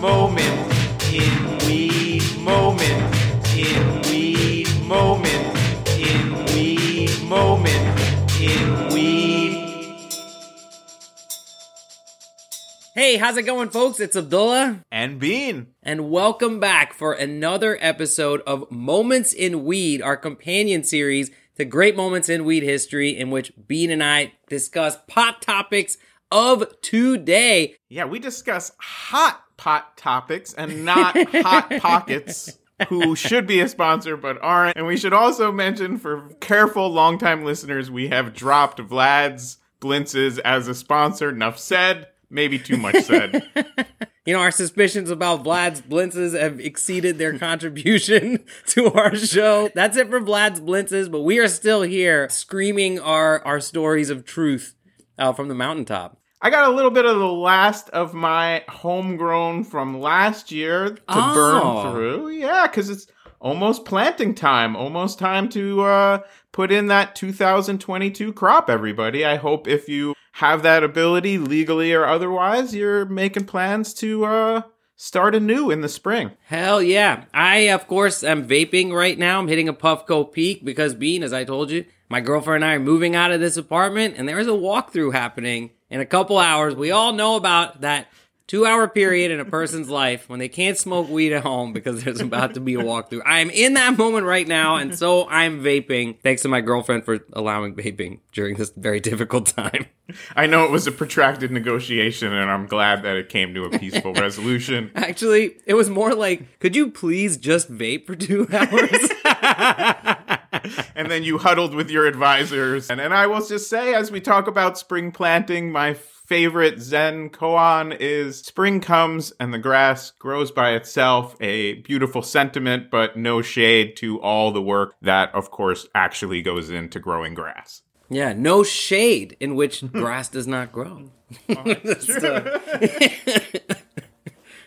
moment 0.00 0.72
in 1.12 1.58
weed 1.66 2.22
moment 2.38 3.14
in 3.54 4.00
weed 4.02 4.66
moment 4.86 5.58
in 5.98 6.44
weed 6.54 7.22
moment 7.24 8.00
in 8.40 8.88
weed. 8.94 10.10
Hey, 12.94 13.18
how's 13.18 13.36
it 13.36 13.42
going, 13.42 13.68
folks? 13.68 14.00
It's 14.00 14.16
Abdullah, 14.16 14.84
And 14.90 15.18
Bean. 15.18 15.68
and 15.82 16.10
welcome 16.10 16.58
back 16.60 16.94
for 16.94 17.12
another 17.12 17.76
episode 17.82 18.40
of 18.46 18.70
Moments 18.70 19.34
in 19.34 19.64
Weed, 19.64 20.00
our 20.00 20.16
companion 20.16 20.82
series 20.82 21.30
to 21.56 21.66
great 21.66 21.94
moments 21.94 22.30
in 22.30 22.44
weed 22.46 22.62
history, 22.62 23.10
in 23.10 23.30
which 23.30 23.52
Bean 23.68 23.90
and 23.90 24.02
I 24.02 24.32
discuss 24.48 24.96
pot 25.06 25.42
topics 25.42 25.98
of 26.32 26.64
today. 26.80 27.76
Yeah, 27.90 28.04
we 28.06 28.18
discuss 28.18 28.72
hot 28.78 29.42
pot 29.60 29.94
topics 29.98 30.54
and 30.54 30.86
not 30.86 31.14
hot 31.32 31.70
pockets. 31.80 32.58
Who 32.88 33.14
should 33.14 33.46
be 33.46 33.60
a 33.60 33.68
sponsor 33.68 34.16
but 34.16 34.38
aren't. 34.40 34.78
And 34.78 34.86
we 34.86 34.96
should 34.96 35.12
also 35.12 35.52
mention 35.52 35.98
for 35.98 36.30
careful 36.40 36.88
longtime 36.88 37.44
listeners, 37.44 37.90
we 37.90 38.08
have 38.08 38.32
dropped 38.32 38.80
Vlad's 38.80 39.58
Blintzes 39.82 40.38
as 40.38 40.66
a 40.66 40.74
sponsor. 40.74 41.28
Enough 41.28 41.58
said. 41.58 42.08
Maybe 42.30 42.58
too 42.58 42.78
much 42.78 43.02
said. 43.02 43.42
You 44.26 44.34
know, 44.34 44.42
our 44.42 44.50
suspicions 44.50 45.10
about 45.10 45.42
Vlad's 45.42 45.80
Blintzes 45.80 46.38
have 46.38 46.60
exceeded 46.60 47.16
their 47.16 47.38
contribution 47.38 48.44
to 48.66 48.92
our 48.92 49.16
show. 49.16 49.70
That's 49.74 49.96
it 49.96 50.08
for 50.08 50.20
Vlad's 50.20 50.60
Blintzes, 50.60 51.10
but 51.10 51.22
we 51.22 51.38
are 51.38 51.48
still 51.48 51.82
here 51.82 52.28
screaming 52.28 53.00
our, 53.00 53.42
our 53.44 53.60
stories 53.60 54.10
of 54.10 54.24
truth 54.26 54.76
uh, 55.18 55.32
from 55.32 55.48
the 55.48 55.54
mountaintop. 55.54 56.19
I 56.42 56.48
got 56.50 56.70
a 56.70 56.74
little 56.74 56.90
bit 56.90 57.04
of 57.04 57.18
the 57.18 57.26
last 57.32 57.90
of 57.90 58.14
my 58.14 58.64
homegrown 58.68 59.64
from 59.64 60.00
last 60.00 60.50
year 60.50 60.90
to 60.90 61.00
Oh. 61.08 61.34
burn 61.34 61.92
through. 61.92 62.28
Yeah, 62.30 62.66
because 62.66 62.88
it's 62.88 63.06
almost 63.40 63.84
planting 63.84 64.34
time, 64.34 64.74
almost 64.74 65.18
time 65.18 65.48
to 65.50 65.82
uh, 65.82 66.18
put 66.52 66.72
in 66.72 66.86
that 66.86 67.14
2022 67.14 68.32
crop, 68.32 68.70
everybody. 68.70 69.24
I 69.24 69.36
hope 69.36 69.68
if 69.68 69.88
you 69.88 70.14
have 70.32 70.62
that 70.62 70.82
ability, 70.82 71.36
legally 71.38 71.92
or 71.92 72.06
otherwise, 72.06 72.74
you're 72.74 73.04
making 73.04 73.44
plans 73.44 73.92
to 73.94 74.24
uh, 74.24 74.62
start 74.96 75.34
anew 75.34 75.70
in 75.70 75.82
the 75.82 75.88
spring. 75.90 76.30
Hell 76.46 76.82
yeah. 76.82 77.24
I, 77.34 77.68
of 77.68 77.86
course, 77.86 78.24
am 78.24 78.48
vaping 78.48 78.92
right 78.92 79.18
now. 79.18 79.40
I'm 79.40 79.48
hitting 79.48 79.68
a 79.68 79.74
Puffco 79.74 80.30
peak 80.32 80.64
because, 80.64 80.94
Bean, 80.94 81.22
as 81.22 81.32
I 81.34 81.44
told 81.44 81.70
you, 81.70 81.84
my 82.08 82.20
girlfriend 82.22 82.64
and 82.64 82.70
I 82.70 82.76
are 82.76 82.80
moving 82.80 83.14
out 83.14 83.30
of 83.32 83.40
this 83.40 83.56
apartment 83.58 84.14
and 84.16 84.26
there 84.26 84.38
is 84.38 84.48
a 84.48 84.52
walkthrough 84.52 85.12
happening 85.12 85.70
in 85.90 86.00
a 86.00 86.06
couple 86.06 86.38
hours. 86.38 86.74
We 86.74 86.90
all 86.90 87.12
know 87.12 87.36
about 87.36 87.82
that 87.82 88.08
two 88.46 88.66
hour 88.66 88.88
period 88.88 89.30
in 89.30 89.38
a 89.38 89.44
person's 89.44 89.88
life 90.02 90.28
when 90.28 90.40
they 90.40 90.48
can't 90.48 90.76
smoke 90.76 91.08
weed 91.08 91.32
at 91.32 91.42
home 91.42 91.72
because 91.72 92.02
there's 92.02 92.20
about 92.20 92.54
to 92.54 92.60
be 92.60 92.74
a 92.74 92.78
walkthrough. 92.78 93.22
I 93.24 93.38
am 93.40 93.50
in 93.50 93.74
that 93.74 93.96
moment 93.96 94.26
right 94.26 94.46
now 94.46 94.76
and 94.76 94.96
so 94.98 95.28
I'm 95.28 95.62
vaping. 95.62 96.20
Thanks 96.20 96.42
to 96.42 96.48
my 96.48 96.60
girlfriend 96.60 97.04
for 97.04 97.20
allowing 97.32 97.76
vaping 97.76 98.18
during 98.32 98.56
this 98.56 98.72
very 98.76 98.98
difficult 98.98 99.46
time. 99.46 99.86
I 100.34 100.46
know 100.46 100.64
it 100.64 100.72
was 100.72 100.88
a 100.88 100.92
protracted 100.92 101.52
negotiation, 101.52 102.32
and 102.32 102.50
I'm 102.50 102.66
glad 102.66 103.04
that 103.04 103.14
it 103.14 103.28
came 103.28 103.54
to 103.54 103.66
a 103.66 103.78
peaceful 103.78 104.12
resolution. 104.14 104.90
Actually, 104.96 105.56
it 105.66 105.74
was 105.74 105.88
more 105.88 106.14
like, 106.14 106.58
could 106.58 106.74
you 106.74 106.90
please 106.90 107.36
just 107.36 107.72
vape 107.72 108.06
for 108.06 108.16
two 108.16 108.48
hours? 108.52 110.18
And 110.94 111.10
then 111.10 111.22
you 111.22 111.38
huddled 111.38 111.74
with 111.74 111.90
your 111.90 112.06
advisors. 112.06 112.90
And, 112.90 113.00
and 113.00 113.12
I 113.14 113.26
will 113.26 113.44
just 113.44 113.68
say, 113.68 113.94
as 113.94 114.10
we 114.10 114.20
talk 114.20 114.46
about 114.46 114.78
spring 114.78 115.12
planting, 115.12 115.70
my 115.72 115.94
favorite 115.94 116.80
Zen 116.80 117.30
koan 117.30 117.96
is 117.98 118.38
spring 118.38 118.80
comes 118.80 119.32
and 119.40 119.52
the 119.52 119.58
grass 119.58 120.12
grows 120.12 120.50
by 120.52 120.72
itself. 120.72 121.36
A 121.40 121.74
beautiful 121.74 122.22
sentiment, 122.22 122.90
but 122.90 123.16
no 123.16 123.42
shade 123.42 123.96
to 123.96 124.20
all 124.20 124.52
the 124.52 124.62
work 124.62 124.94
that, 125.02 125.34
of 125.34 125.50
course, 125.50 125.88
actually 125.94 126.40
goes 126.42 126.70
into 126.70 127.00
growing 127.00 127.34
grass. 127.34 127.82
Yeah, 128.08 128.32
no 128.32 128.62
shade 128.62 129.36
in 129.40 129.54
which 129.54 129.84
grass 129.92 130.28
does 130.28 130.46
not 130.46 130.72
grow. 130.72 131.10
Oh, 131.48 131.74
that's 131.84 132.06
So- 132.20 132.60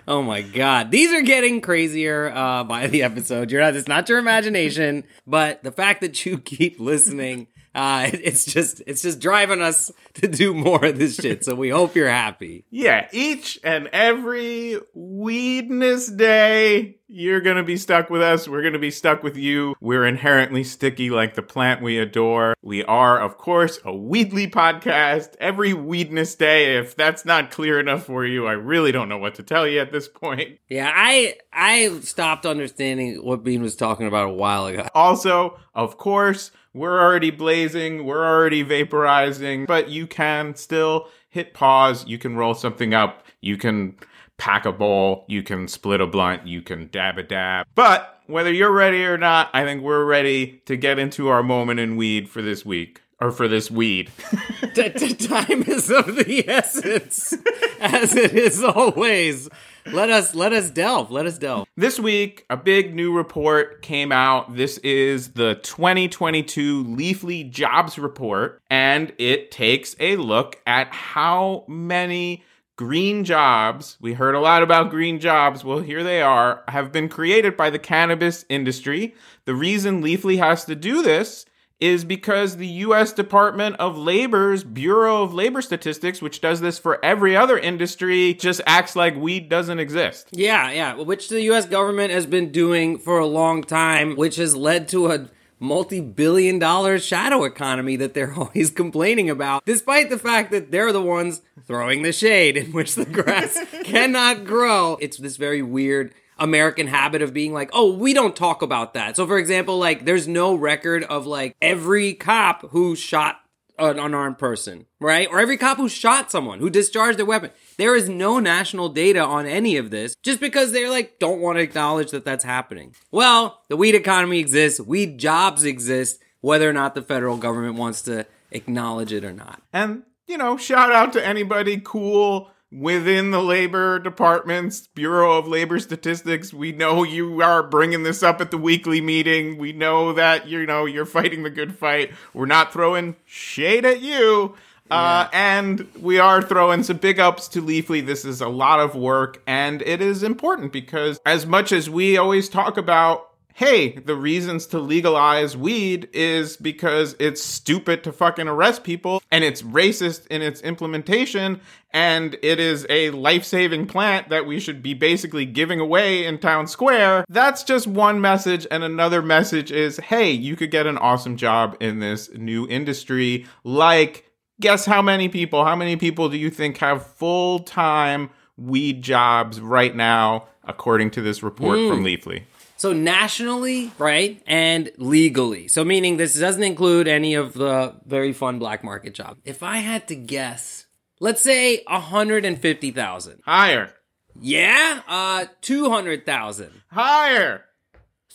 oh 0.08 0.22
my 0.22 0.42
god, 0.42 0.92
these 0.92 1.12
are 1.12 1.22
getting 1.22 1.62
crazier 1.62 2.32
uh, 2.34 2.64
by 2.64 2.88
the 2.88 3.04
episode. 3.04 3.52
You're 3.52 3.62
not, 3.62 3.76
it's 3.76 3.88
not 3.88 4.10
your 4.10 4.20
imagination, 4.20 5.04
but 5.26 5.64
the 5.64 5.72
fact 5.72 6.02
that 6.02 6.26
you 6.26 6.38
keep 6.40 6.80
listening, 6.80 7.48
uh, 7.76 8.10
it's 8.14 8.46
just 8.46 8.82
it's 8.86 9.02
just 9.02 9.20
driving 9.20 9.62
us 9.62 9.92
to 10.16 10.28
do 10.28 10.54
more 10.54 10.86
of 10.86 11.00
this 11.00 11.16
shit. 11.16 11.44
So 11.44 11.56
we 11.56 11.70
hope 11.70 11.96
you're 11.96 12.10
happy. 12.10 12.66
Yeah, 12.70 13.08
each 13.12 13.60
and 13.64 13.88
every 13.88 14.80
Weednesday, 14.94 16.96
you're 17.08 17.42
going 17.42 17.58
to 17.58 17.64
be 17.64 17.78
stuck 17.78 18.10
with 18.10 18.22
us. 18.22 18.48
We're 18.48 18.62
going 18.62 18.74
to 18.74 18.80
be 18.80 18.92
stuck 18.92 19.24
with 19.24 19.38
you. 19.38 19.76
We're 19.80 20.06
inherently 20.06 20.64
sticky 20.64 21.10
like 21.10 21.36
the 21.36 21.42
plant 21.42 21.82
we 21.82 22.00
adore. 22.00 22.56
We 22.62 22.84
are, 22.84 23.20
of 23.20 23.38
course, 23.38 23.80
a 23.86 23.96
Weedly 23.96 24.48
podcast 24.48 25.36
every 25.40 25.74
Weednesday. 25.74 26.80
If 26.80 26.96
that's 26.96 27.26
not 27.26 27.52
clear 27.52 27.80
enough 27.80 28.06
for 28.06 28.26
you, 28.26 28.48
I 28.48 28.54
really 28.54 28.92
don't 28.92 29.10
know 29.10 29.18
what 29.18 29.36
to 29.36 29.44
tell 29.44 29.68
you 29.68 29.80
at 29.80 29.92
this 29.92 30.08
point. 30.08 30.60
Yeah, 30.70 30.92
I 30.94 31.36
I 31.52 32.00
stopped 32.02 32.46
understanding 32.46 33.24
what 33.24 33.44
Bean 33.44 33.62
was 33.62 33.76
talking 33.76 34.08
about 34.08 34.30
a 34.30 34.34
while 34.34 34.66
ago. 34.66 34.88
Also, 34.96 35.60
of 35.76 35.98
course, 35.98 36.52
we're 36.74 37.00
already 37.00 37.32
blazing, 37.32 38.06
we're 38.06 38.26
already 38.26 38.64
vaporizing, 38.64 39.68
but 39.68 39.90
you 39.90 40.08
can 40.08 40.56
still 40.56 41.08
hit 41.30 41.54
pause, 41.54 42.06
you 42.08 42.18
can 42.18 42.36
roll 42.36 42.54
something 42.54 42.94
up, 42.94 43.26
you 43.42 43.58
can 43.58 43.96
pack 44.38 44.66
a 44.66 44.72
bowl, 44.72 45.26
you 45.28 45.44
can 45.44 45.68
split 45.68 46.02
a 46.02 46.08
blunt, 46.08 46.48
you 46.48 46.62
can 46.62 46.88
dab 46.88 47.18
a 47.18 47.24
dab. 47.24 47.68
But 47.76 48.22
whether 48.28 48.52
you're 48.52 48.72
ready 48.72 49.06
or 49.06 49.18
not, 49.18 49.50
I 49.54 49.64
think 49.64 49.84
we're 49.84 50.06
ready 50.06 50.62
to 50.66 50.76
get 50.76 50.98
into 50.98 51.28
our 51.28 51.44
moment 51.44 51.80
in 51.80 51.96
weed 51.96 52.30
for 52.30 52.42
this 52.42 52.66
week. 52.66 53.02
Or 53.20 53.32
for 53.32 53.48
this 53.48 53.72
weed. 53.72 54.12
T- 54.76 54.90
time 54.90 55.64
is 55.64 55.90
of 55.90 56.16
the 56.16 56.44
essence, 56.48 57.34
as 57.80 58.16
it 58.16 58.34
is 58.34 58.64
always. 58.64 59.50
Let 59.86 60.10
us 60.10 60.34
let 60.34 60.54
us 60.54 60.70
delve. 60.70 61.12
Let 61.12 61.26
us 61.26 61.38
delve. 61.38 61.68
This 61.76 62.00
week, 62.00 62.46
a 62.50 62.58
big 62.58 62.96
new 62.96 63.16
report 63.16 63.82
came 63.82 64.12
out. 64.12 64.56
This 64.56 64.78
is 64.80 65.34
the 65.34 65.56
2022 65.56 66.86
Leafly 66.86 67.50
Jobs 67.50 68.00
Report, 68.00 68.62
and 68.70 69.14
it 69.18 69.52
takes 69.52 69.96
a 70.00 70.16
look 70.16 70.62
at 70.66 70.94
how 70.94 71.66
many 71.68 72.44
green 72.76 73.24
jobs, 73.24 73.98
we 74.02 74.14
heard 74.14 74.36
a 74.36 74.40
lot 74.40 74.64
about 74.64 74.90
green 74.90 75.20
jobs, 75.20 75.64
well, 75.64 75.80
here 75.80 76.04
they 76.04 76.22
are, 76.22 76.64
have 76.68 76.92
been 76.92 77.08
created 77.08 77.56
by 77.56 77.70
the 77.70 77.80
cannabis 77.80 78.46
industry. 78.50 79.14
The 79.46 79.54
reason 79.54 80.02
Leafly 80.02 80.40
has 80.40 80.66
to 80.66 80.76
do 80.76 81.04
this 81.04 81.46
is 81.84 82.06
because 82.06 82.56
the 82.56 82.68
US 82.68 83.12
Department 83.12 83.76
of 83.76 83.98
Labor's 83.98 84.64
Bureau 84.64 85.22
of 85.22 85.34
Labor 85.34 85.62
Statistics, 85.62 86.22
which 86.22 86.40
does 86.40 86.62
this 86.62 86.80
for 86.80 87.04
every 87.04 87.36
other 87.36 87.58
industry, 87.58 88.34
just 88.36 88.62
acts 88.66 88.96
like 88.96 89.18
weed 89.18 89.50
doesn't 89.50 89.80
exist. 89.80 90.30
Yeah, 90.32 90.72
yeah. 90.72 90.96
Which 90.96 91.28
the 91.28 91.42
U.S. 91.44 91.66
government 91.66 92.14
has 92.14 92.26
been 92.26 92.54
doing 92.54 92.98
for 92.98 93.20
a 93.20 93.26
long 93.26 93.64
time, 93.64 94.16
which 94.16 94.38
has 94.38 94.56
led 94.56 94.88
to 94.90 95.12
a 95.12 95.30
multi-billion 95.60 96.58
dollar 96.58 97.00
shadow 97.00 97.44
economy 97.44 97.98
that 97.98 98.14
they're 98.14 98.34
always 98.38 98.72
complaining 98.72 99.30
about, 99.30 99.66
despite 99.66 100.10
the 100.10 100.18
fact 100.18 100.52
that 100.52 100.72
they're 100.72 100.94
the 100.94 101.02
ones 101.02 101.42
throwing 101.68 102.02
the 102.02 102.14
shade 102.14 102.56
in 102.56 102.72
which 102.72 102.96
the 102.96 103.06
grass 103.20 103.60
cannot 103.84 104.46
grow. 104.46 104.98
It's 105.02 105.18
this 105.18 105.36
very 105.36 105.62
weird 105.62 106.14
American 106.38 106.88
habit 106.88 107.22
of 107.22 107.34
being 107.34 107.54
like, 107.54 107.70
oh, 107.74 107.94
we 107.94 108.14
don't 108.14 108.36
talk 108.36 108.62
about 108.62 108.94
that. 108.94 109.16
So, 109.16 109.28
for 109.28 109.38
example, 109.38 109.78
like, 109.78 110.06
there's 110.06 110.28
no 110.28 110.56
record 110.56 111.04
of 111.04 111.26
like 111.26 111.56
every 111.62 112.14
cop 112.14 112.70
who 112.72 112.96
shot 112.96 113.40
an 113.80 113.98
unarmed 113.98 114.38
person, 114.38 114.86
right? 115.00 115.28
Or 115.30 115.40
every 115.40 115.58
cop 115.58 115.78
who 115.78 115.90
shot 115.90 116.32
someone, 116.32 116.60
who 116.60 116.70
discharged 116.70 117.18
their 117.18 117.26
weapon. 117.26 117.52
There 117.78 117.96
is 117.96 118.08
no 118.08 118.40
national 118.40 118.90
data 118.90 119.20
on 119.20 119.46
any 119.46 119.78
of 119.78 119.90
this 119.90 120.16
just 120.22 120.40
because 120.40 120.72
they're 120.72 120.90
like, 120.90 121.18
don't 121.20 121.42
want 121.42 121.58
to 121.58 121.64
acknowledge 121.64 122.12
that 122.12 122.26
that's 122.26 122.44
happening. 122.44 122.96
Well, 123.12 123.62
the 123.70 123.78
weed 123.78 123.96
economy 123.96 124.40
exists, 124.40 124.80
weed 124.80 125.18
jobs 125.18 125.64
exist, 125.64 126.22
whether 126.42 126.70
or 126.70 126.74
not 126.74 126.94
the 126.94 127.02
federal 127.02 127.38
government 127.38 127.76
wants 127.76 128.04
to 128.04 128.28
acknowledge 128.52 129.12
it 129.12 129.24
or 129.24 129.34
not. 129.34 129.62
And, 129.72 130.04
you 130.28 130.38
know, 130.38 130.56
shout 130.56 130.92
out 130.92 131.14
to 131.14 131.26
anybody 131.26 131.82
cool 131.84 132.52
within 132.74 133.32
the 133.32 133.42
labor 133.42 134.00
department's 134.00 134.88
Bureau 134.88 135.38
of 135.38 135.48
Labor 135.48 135.80
Statistics. 135.80 136.54
We 136.54 136.72
know 136.72 137.04
you 137.04 137.42
are 137.42 137.62
bringing 137.62 138.04
this 138.04 138.24
up 138.24 138.42
at 138.42 138.52
the 138.52 138.58
weekly 138.58 139.00
meeting. 139.00 139.58
We 139.58 139.74
know 139.74 140.14
that, 140.14 140.48
you 140.48 140.66
know, 140.66 140.86
you're 140.86 141.06
fighting 141.06 141.44
the 141.44 141.50
good 141.50 141.78
fight. 141.78 142.12
We're 142.34 142.46
not 142.46 142.74
throwing 142.74 143.16
shade 143.26 143.86
at 143.86 144.02
you. 144.02 144.56
Uh, 144.92 145.28
and 145.34 145.88
we 146.00 146.20
are 146.20 146.42
throwing 146.42 146.84
some 146.84 146.98
big 146.98 147.20
ups 147.20 147.48
to 147.48 147.62
Leafly. 147.62 148.06
This 148.06 148.26
is 148.26 148.42
a 148.42 148.50
lot 148.50 148.80
of 148.80 148.96
work, 148.96 149.42
and 149.48 149.82
it 149.82 150.02
is 150.02 150.22
important 150.22 150.72
because, 150.72 151.20
as 151.26 151.48
much 151.48 151.72
as 151.72 151.90
we 151.90 152.16
always 152.18 152.48
talk 152.48 152.78
about 152.78 153.33
hey, 153.54 153.92
the 154.00 154.16
reasons 154.16 154.66
to 154.68 154.80
legalize 154.80 155.56
weed 155.56 156.10
is 156.12 156.58
because 156.58 157.16
it's 157.20 157.44
stupid 157.44 158.04
to 158.04 158.12
fucking 158.12 158.48
arrest 158.48 158.84
people 158.84 159.22
and 159.32 159.44
it's 159.44 159.62
racist 159.62 160.26
in 160.28 160.42
its 160.42 160.62
implementation 160.62 161.62
and 161.92 162.36
it 162.42 162.60
is 162.60 162.88
a 162.90 163.12
life-saving 163.12 163.86
plant 163.86 164.30
that 164.30 164.48
we 164.48 164.60
should 164.60 164.82
be 164.82 164.96
basically 164.96 165.46
giving 165.46 165.80
away 165.80 166.26
in 166.26 166.40
town 166.40 166.66
square. 166.66 167.24
That's 167.30 167.64
just 167.64 167.86
one 167.86 168.20
message 168.20 168.66
and 168.72 168.84
another 168.84 169.22
message 169.22 169.72
is, 169.72 169.98
hey, 169.98 170.32
you 170.32 170.56
could 170.56 170.72
get 170.72 170.88
an 170.88 170.98
awesome 170.98 171.38
job 171.38 171.78
in 171.80 172.00
this 172.00 172.34
new 172.34 172.68
industry 172.68 173.46
like 173.64 174.32
guess 174.60 174.86
how 174.86 175.02
many 175.02 175.30
people, 175.30 175.66
how 175.66 175.76
many 175.76 175.96
people 175.96 176.30
do 176.30 176.38
you 176.38 176.50
think 176.50 176.78
have 176.78 177.06
full-time 177.06 178.30
weed 178.58 179.02
jobs 179.02 179.60
right 179.60 179.96
now 179.96 180.48
according 180.64 181.12
to 181.12 181.22
this 181.22 181.44
report 181.44 181.78
mm. 181.78 181.90
from 181.90 182.04
Leafly? 182.04 182.44
So 182.84 182.92
nationally, 182.92 183.94
right, 183.98 184.44
and 184.46 184.92
legally. 184.98 185.70
So 185.70 185.86
meaning 185.86 186.18
this 186.18 186.38
doesn't 186.38 186.64
include 186.64 187.08
any 187.08 187.34
of 187.34 187.54
the 187.54 187.96
very 188.06 188.34
fun 188.34 188.60
black 188.60 188.84
market 188.84 189.14
jobs. 189.14 189.40
If 189.46 189.64
I 189.64 189.78
had 189.78 190.10
to 190.10 190.18
guess, 190.18 190.86
let's 191.22 191.42
say 191.42 191.82
150,000. 191.88 193.40
Higher. 193.46 193.94
Yeah? 194.38 195.02
Uh 195.08 195.46
200,000. 195.62 196.72
Higher. 196.92 197.64